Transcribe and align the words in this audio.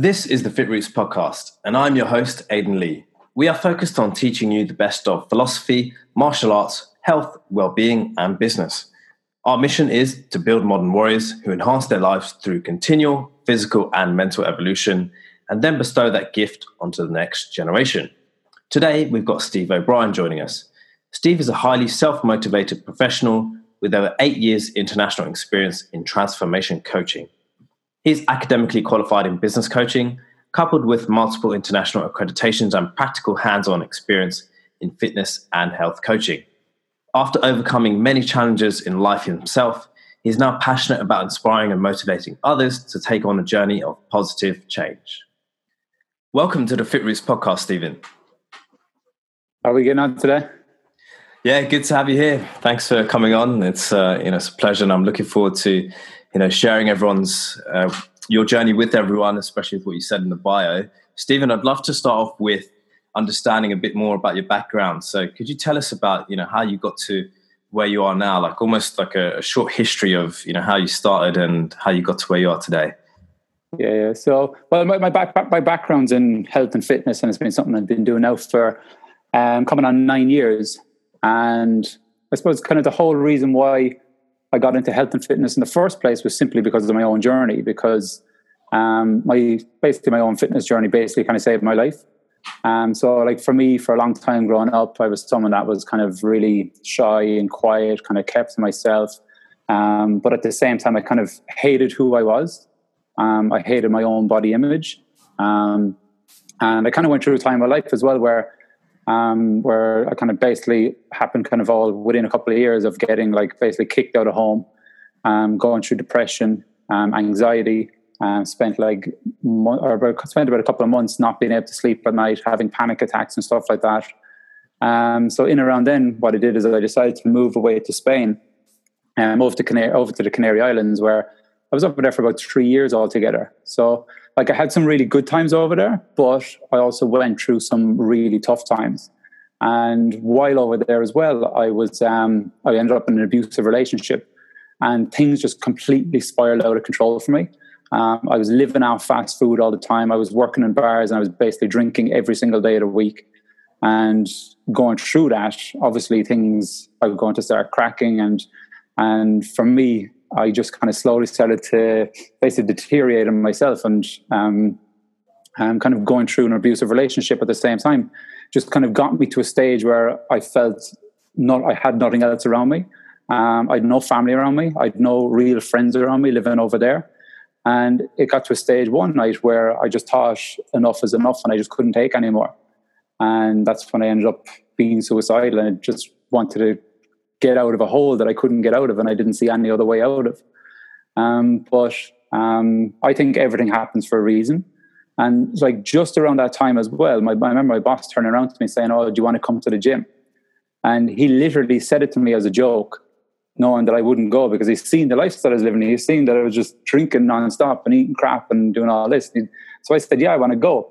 This 0.00 0.24
is 0.24 0.44
the 0.44 0.48
Fit 0.48 0.70
Roots 0.70 0.90
podcast, 0.90 1.58
and 1.62 1.76
I'm 1.76 1.94
your 1.94 2.06
host, 2.06 2.44
Aidan 2.48 2.80
Lee. 2.80 3.04
We 3.34 3.48
are 3.48 3.54
focused 3.54 3.98
on 3.98 4.14
teaching 4.14 4.50
you 4.50 4.64
the 4.64 4.72
best 4.72 5.06
of 5.06 5.28
philosophy, 5.28 5.92
martial 6.14 6.52
arts, 6.52 6.90
health, 7.02 7.36
well-being, 7.50 8.14
and 8.16 8.38
business. 8.38 8.86
Our 9.44 9.58
mission 9.58 9.90
is 9.90 10.26
to 10.30 10.38
build 10.38 10.64
modern 10.64 10.90
warriors 10.94 11.38
who 11.42 11.52
enhance 11.52 11.88
their 11.88 12.00
lives 12.00 12.32
through 12.32 12.62
continual 12.62 13.30
physical 13.44 13.90
and 13.92 14.16
mental 14.16 14.46
evolution, 14.46 15.12
and 15.50 15.60
then 15.60 15.76
bestow 15.76 16.10
that 16.10 16.32
gift 16.32 16.64
onto 16.80 17.06
the 17.06 17.12
next 17.12 17.52
generation. 17.52 18.08
Today, 18.70 19.04
we've 19.04 19.26
got 19.26 19.42
Steve 19.42 19.70
O'Brien 19.70 20.14
joining 20.14 20.40
us. 20.40 20.66
Steve 21.12 21.40
is 21.40 21.50
a 21.50 21.60
highly 21.60 21.88
self 21.88 22.24
motivated 22.24 22.86
professional 22.86 23.54
with 23.82 23.92
over 23.92 24.14
eight 24.18 24.38
years 24.38 24.70
international 24.70 25.28
experience 25.28 25.86
in 25.92 26.04
transformation 26.04 26.80
coaching. 26.80 27.28
He's 28.04 28.24
academically 28.28 28.80
qualified 28.80 29.26
in 29.26 29.36
business 29.36 29.68
coaching, 29.68 30.18
coupled 30.52 30.86
with 30.86 31.10
multiple 31.10 31.52
international 31.52 32.08
accreditations 32.08 32.72
and 32.72 32.94
practical 32.96 33.36
hands 33.36 33.68
on 33.68 33.82
experience 33.82 34.48
in 34.80 34.92
fitness 34.92 35.46
and 35.52 35.72
health 35.72 36.00
coaching. 36.02 36.42
After 37.14 37.44
overcoming 37.44 38.02
many 38.02 38.22
challenges 38.22 38.80
in 38.80 39.00
life 39.00 39.24
himself, 39.24 39.86
he's 40.22 40.38
now 40.38 40.58
passionate 40.60 41.02
about 41.02 41.24
inspiring 41.24 41.72
and 41.72 41.82
motivating 41.82 42.38
others 42.42 42.82
to 42.84 42.98
take 42.98 43.26
on 43.26 43.38
a 43.38 43.44
journey 43.44 43.82
of 43.82 43.98
positive 44.08 44.66
change. 44.66 45.20
Welcome 46.32 46.64
to 46.66 46.76
the 46.76 46.86
Fit 46.86 47.04
Roots 47.04 47.20
podcast, 47.20 47.58
Stephen. 47.58 48.00
How 49.62 49.72
are 49.72 49.74
we 49.74 49.84
getting 49.84 49.98
on 49.98 50.16
today? 50.16 50.48
Yeah, 51.44 51.62
good 51.62 51.84
to 51.84 51.96
have 51.96 52.08
you 52.08 52.16
here. 52.16 52.48
Thanks 52.60 52.88
for 52.88 53.04
coming 53.04 53.34
on. 53.34 53.62
It's 53.62 53.92
uh, 53.92 54.20
you 54.24 54.30
know 54.30 54.36
it's 54.38 54.48
a 54.48 54.54
pleasure, 54.54 54.84
and 54.84 54.92
I'm 54.92 55.04
looking 55.04 55.26
forward 55.26 55.54
to 55.56 55.90
you 56.34 56.38
know 56.38 56.48
sharing 56.48 56.88
everyone's 56.88 57.60
uh, 57.72 57.92
your 58.28 58.44
journey 58.44 58.72
with 58.72 58.94
everyone, 58.94 59.36
especially 59.38 59.78
with 59.78 59.86
what 59.86 59.92
you 59.94 60.00
said 60.00 60.22
in 60.22 60.28
the 60.28 60.36
bio. 60.36 60.88
Stephen, 61.16 61.50
I'd 61.50 61.64
love 61.64 61.82
to 61.82 61.94
start 61.94 62.28
off 62.28 62.40
with 62.40 62.66
understanding 63.16 63.72
a 63.72 63.76
bit 63.76 63.94
more 63.96 64.14
about 64.14 64.36
your 64.36 64.44
background. 64.44 65.02
So, 65.04 65.26
could 65.28 65.48
you 65.48 65.56
tell 65.56 65.76
us 65.76 65.92
about 65.92 66.30
you 66.30 66.36
know 66.36 66.46
how 66.46 66.62
you 66.62 66.78
got 66.78 66.96
to 67.08 67.28
where 67.70 67.86
you 67.86 68.02
are 68.02 68.14
now, 68.14 68.40
like 68.40 68.60
almost 68.60 68.98
like 68.98 69.14
a, 69.14 69.38
a 69.38 69.42
short 69.42 69.72
history 69.72 70.14
of 70.14 70.44
you 70.46 70.52
know 70.52 70.62
how 70.62 70.76
you 70.76 70.86
started 70.86 71.36
and 71.36 71.74
how 71.78 71.90
you 71.90 72.02
got 72.02 72.18
to 72.18 72.26
where 72.26 72.40
you 72.40 72.50
are 72.50 72.60
today? 72.60 72.92
Yeah, 73.78 73.94
yeah. 73.94 74.12
So, 74.14 74.56
well, 74.70 74.84
my, 74.84 74.98
my 74.98 75.10
back 75.10 75.34
my 75.50 75.60
background's 75.60 76.12
in 76.12 76.44
health 76.44 76.74
and 76.74 76.84
fitness, 76.84 77.22
and 77.22 77.30
it's 77.30 77.38
been 77.38 77.52
something 77.52 77.74
I've 77.74 77.86
been 77.86 78.04
doing 78.04 78.22
now 78.22 78.36
for 78.36 78.80
um, 79.34 79.64
coming 79.64 79.84
on 79.84 80.06
nine 80.06 80.30
years. 80.30 80.78
And 81.22 81.86
I 82.32 82.36
suppose 82.36 82.60
kind 82.60 82.78
of 82.78 82.84
the 82.84 82.90
whole 82.90 83.14
reason 83.14 83.52
why 83.52 83.96
I 84.52 84.58
got 84.58 84.76
into 84.76 84.92
health 84.92 85.14
and 85.14 85.24
fitness 85.24 85.56
in 85.56 85.60
the 85.60 85.66
first 85.66 86.00
place 86.00 86.24
was 86.24 86.36
simply 86.36 86.60
because 86.60 86.88
of 86.88 86.94
my 86.94 87.02
own 87.02 87.20
journey. 87.20 87.62
Because 87.62 88.22
um, 88.72 89.22
my 89.24 89.60
basically 89.80 90.10
my 90.10 90.20
own 90.20 90.36
fitness 90.36 90.64
journey 90.64 90.88
basically 90.88 91.24
kind 91.24 91.36
of 91.36 91.42
saved 91.42 91.62
my 91.62 91.74
life. 91.74 91.96
Um, 92.64 92.94
so 92.94 93.18
like 93.18 93.40
for 93.40 93.52
me, 93.52 93.78
for 93.78 93.94
a 93.94 93.98
long 93.98 94.14
time 94.14 94.46
growing 94.46 94.70
up, 94.70 95.00
I 95.00 95.08
was 95.08 95.28
someone 95.28 95.52
that 95.52 95.66
was 95.66 95.84
kind 95.84 96.02
of 96.02 96.24
really 96.24 96.72
shy 96.82 97.22
and 97.22 97.50
quiet, 97.50 98.04
kind 98.04 98.18
of 98.18 98.26
kept 98.26 98.54
to 98.54 98.60
myself. 98.60 99.18
Um, 99.68 100.18
but 100.18 100.32
at 100.32 100.42
the 100.42 100.52
same 100.52 100.78
time, 100.78 100.96
I 100.96 101.00
kind 101.00 101.20
of 101.20 101.30
hated 101.58 101.92
who 101.92 102.16
I 102.16 102.22
was. 102.22 102.66
Um, 103.18 103.52
I 103.52 103.60
hated 103.60 103.90
my 103.90 104.02
own 104.02 104.26
body 104.26 104.52
image. 104.52 105.00
Um, 105.38 105.96
and 106.60 106.86
I 106.86 106.90
kind 106.90 107.06
of 107.06 107.10
went 107.10 107.24
through 107.24 107.34
a 107.34 107.38
time 107.38 107.54
in 107.54 107.60
my 107.60 107.66
life 107.66 107.92
as 107.92 108.02
well 108.02 108.18
where, 108.18 108.52
um, 109.06 109.62
where 109.62 110.08
I 110.08 110.14
kind 110.14 110.30
of 110.30 110.38
basically 110.38 110.94
happened 111.12 111.48
kind 111.48 111.62
of 111.62 111.70
all 111.70 111.92
within 111.92 112.24
a 112.24 112.30
couple 112.30 112.52
of 112.52 112.58
years 112.58 112.84
of 112.84 112.98
getting 112.98 113.32
like 113.32 113.58
basically 113.60 113.86
kicked 113.86 114.16
out 114.16 114.26
of 114.26 114.34
home, 114.34 114.64
um, 115.24 115.58
going 115.58 115.82
through 115.82 115.96
depression, 115.96 116.64
um, 116.90 117.14
anxiety, 117.14 117.90
um, 118.20 118.44
spent 118.44 118.78
like 118.78 119.08
or 119.44 119.94
about, 119.94 120.28
spent 120.28 120.48
about 120.48 120.60
a 120.60 120.64
couple 120.64 120.84
of 120.84 120.90
months 120.90 121.18
not 121.18 121.40
being 121.40 121.52
able 121.52 121.66
to 121.66 121.74
sleep 121.74 122.06
at 122.06 122.14
night, 122.14 122.40
having 122.44 122.68
panic 122.68 123.02
attacks 123.02 123.36
and 123.36 123.44
stuff 123.44 123.64
like 123.68 123.82
that. 123.82 124.06
Um, 124.82 125.30
so 125.30 125.44
in 125.44 125.60
around 125.60 125.84
then, 125.86 126.16
what 126.20 126.34
I 126.34 126.38
did 126.38 126.56
is 126.56 126.64
I 126.66 126.80
decided 126.80 127.16
to 127.16 127.28
move 127.28 127.56
away 127.56 127.80
to 127.80 127.92
Spain 127.92 128.38
and 129.16 129.38
moved 129.38 129.56
to 129.58 129.64
Canary, 129.64 129.92
over 129.92 130.12
to 130.12 130.22
the 130.22 130.30
Canary 130.30 130.60
Islands, 130.60 131.00
where 131.00 131.30
I 131.72 131.76
was 131.76 131.84
over 131.84 132.02
there 132.02 132.12
for 132.12 132.22
about 132.22 132.40
three 132.40 132.66
years 132.66 132.92
altogether. 132.92 133.52
So 133.64 134.06
like 134.36 134.50
I 134.50 134.54
had 134.54 134.72
some 134.72 134.84
really 134.84 135.04
good 135.04 135.26
times 135.26 135.52
over 135.52 135.76
there, 135.76 136.02
but 136.16 136.44
I 136.72 136.76
also 136.76 137.06
went 137.06 137.40
through 137.40 137.60
some 137.60 138.00
really 138.00 138.38
tough 138.38 138.64
times. 138.64 139.10
And 139.60 140.14
while 140.22 140.58
over 140.58 140.78
there 140.78 141.02
as 141.02 141.12
well, 141.12 141.54
I 141.54 141.70
was 141.70 142.00
um, 142.00 142.50
I 142.64 142.76
ended 142.76 142.96
up 142.96 143.08
in 143.08 143.18
an 143.18 143.24
abusive 143.24 143.66
relationship, 143.66 144.26
and 144.80 145.12
things 145.12 145.42
just 145.42 145.60
completely 145.60 146.20
spiraled 146.20 146.64
out 146.64 146.76
of 146.78 146.84
control 146.84 147.20
for 147.20 147.32
me. 147.32 147.48
Um, 147.92 148.20
I 148.30 148.36
was 148.36 148.50
living 148.50 148.82
out 148.82 149.02
fast 149.02 149.38
food 149.38 149.60
all 149.60 149.70
the 149.70 149.76
time. 149.76 150.12
I 150.12 150.16
was 150.16 150.30
working 150.30 150.64
in 150.64 150.72
bars 150.72 151.10
and 151.10 151.16
I 151.16 151.20
was 151.20 151.28
basically 151.28 151.68
drinking 151.68 152.12
every 152.12 152.36
single 152.36 152.60
day 152.60 152.76
of 152.76 152.80
the 152.80 152.86
week. 152.86 153.26
And 153.82 154.28
going 154.70 154.96
through 154.98 155.30
that, 155.30 155.58
obviously 155.82 156.22
things 156.22 156.88
are 157.02 157.10
going 157.10 157.34
to 157.34 157.42
start 157.42 157.72
cracking. 157.72 158.20
And 158.20 158.44
and 158.96 159.46
for 159.46 159.64
me, 159.64 160.10
I 160.36 160.50
just 160.50 160.78
kind 160.78 160.88
of 160.88 160.96
slowly 160.96 161.26
started 161.26 161.62
to 161.64 162.08
basically 162.40 162.74
deteriorate 162.74 163.26
in 163.26 163.42
myself 163.42 163.84
and 163.84 164.06
um, 164.30 164.78
um, 165.58 165.80
kind 165.80 165.94
of 165.94 166.04
going 166.04 166.26
through 166.26 166.46
an 166.46 166.52
abusive 166.52 166.90
relationship 166.90 167.42
at 167.42 167.48
the 167.48 167.54
same 167.54 167.78
time. 167.78 168.10
Just 168.52 168.70
kind 168.70 168.84
of 168.84 168.92
got 168.92 169.18
me 169.18 169.26
to 169.26 169.40
a 169.40 169.44
stage 169.44 169.84
where 169.84 170.20
I 170.32 170.40
felt 170.40 170.94
not 171.36 171.64
I 171.64 171.74
had 171.74 171.98
nothing 171.98 172.22
else 172.22 172.46
around 172.46 172.68
me. 172.68 172.84
Um, 173.28 173.70
I 173.70 173.74
had 173.74 173.84
no 173.84 174.00
family 174.00 174.32
around 174.32 174.56
me. 174.56 174.72
I 174.78 174.84
had 174.84 175.00
no 175.00 175.26
real 175.26 175.60
friends 175.60 175.94
around 175.96 176.22
me 176.22 176.32
living 176.32 176.58
over 176.58 176.78
there. 176.78 177.10
And 177.64 178.02
it 178.16 178.26
got 178.26 178.44
to 178.46 178.54
a 178.54 178.56
stage 178.56 178.88
one 178.88 179.14
night 179.14 179.44
where 179.44 179.80
I 179.80 179.88
just 179.88 180.08
thought 180.08 180.40
enough 180.72 181.04
is 181.04 181.14
enough 181.14 181.40
and 181.44 181.52
I 181.52 181.56
just 181.56 181.70
couldn't 181.70 181.92
take 181.92 182.14
anymore. 182.14 182.54
And 183.20 183.66
that's 183.66 183.92
when 183.92 184.02
I 184.02 184.08
ended 184.08 184.26
up 184.26 184.46
being 184.76 185.02
suicidal 185.02 185.58
and 185.58 185.82
just 185.82 186.10
wanted 186.30 186.58
to 186.60 186.78
get 187.40 187.58
out 187.58 187.74
of 187.74 187.80
a 187.80 187.86
hole 187.86 188.16
that 188.16 188.28
I 188.28 188.34
couldn't 188.34 188.62
get 188.62 188.74
out 188.74 188.90
of 188.90 188.98
and 188.98 189.08
I 189.08 189.14
didn't 189.14 189.34
see 189.34 189.48
any 189.48 189.70
other 189.70 189.84
way 189.84 190.02
out 190.02 190.26
of. 190.26 190.42
Um, 191.16 191.64
but 191.70 191.94
um, 192.32 192.94
I 193.02 193.12
think 193.12 193.36
everything 193.36 193.68
happens 193.68 194.06
for 194.06 194.18
a 194.18 194.22
reason. 194.22 194.64
And 195.18 195.60
like 195.60 195.82
just 195.82 196.16
around 196.16 196.38
that 196.38 196.52
time 196.52 196.78
as 196.78 196.88
well, 196.88 197.20
my, 197.20 197.32
I 197.32 197.48
remember 197.48 197.74
my 197.74 197.80
boss 197.80 198.08
turning 198.08 198.30
around 198.30 198.48
to 198.50 198.56
me 198.60 198.66
saying, 198.66 198.90
Oh, 198.90 199.10
do 199.10 199.18
you 199.18 199.24
want 199.24 199.34
to 199.34 199.40
come 199.40 199.60
to 199.60 199.70
the 199.70 199.78
gym? 199.78 200.06
And 200.82 201.10
he 201.10 201.28
literally 201.28 201.80
said 201.80 202.02
it 202.02 202.12
to 202.12 202.20
me 202.20 202.32
as 202.32 202.46
a 202.46 202.50
joke 202.50 203.02
knowing 203.60 203.84
that 203.84 203.94
I 203.94 204.00
wouldn't 204.00 204.30
go 204.30 204.48
because 204.48 204.66
he's 204.66 204.82
seen 204.82 205.08
the 205.08 205.16
lifestyle 205.16 205.52
I 205.52 205.54
was 205.54 205.62
living. 205.62 205.82
He's 205.82 206.06
seen 206.06 206.24
that 206.24 206.36
I 206.36 206.42
was 206.42 206.54
just 206.54 206.82
drinking 206.84 207.22
nonstop 207.22 207.82
and 207.84 207.92
eating 207.94 208.14
crap 208.14 208.50
and 208.50 208.72
doing 208.72 208.88
all 208.88 209.08
this. 209.08 209.30
So 209.82 209.94
I 209.94 209.98
said, 209.98 210.20
"Yeah, 210.20 210.32
I 210.32 210.36
want 210.36 210.52
to 210.52 210.58
go." 210.58 210.90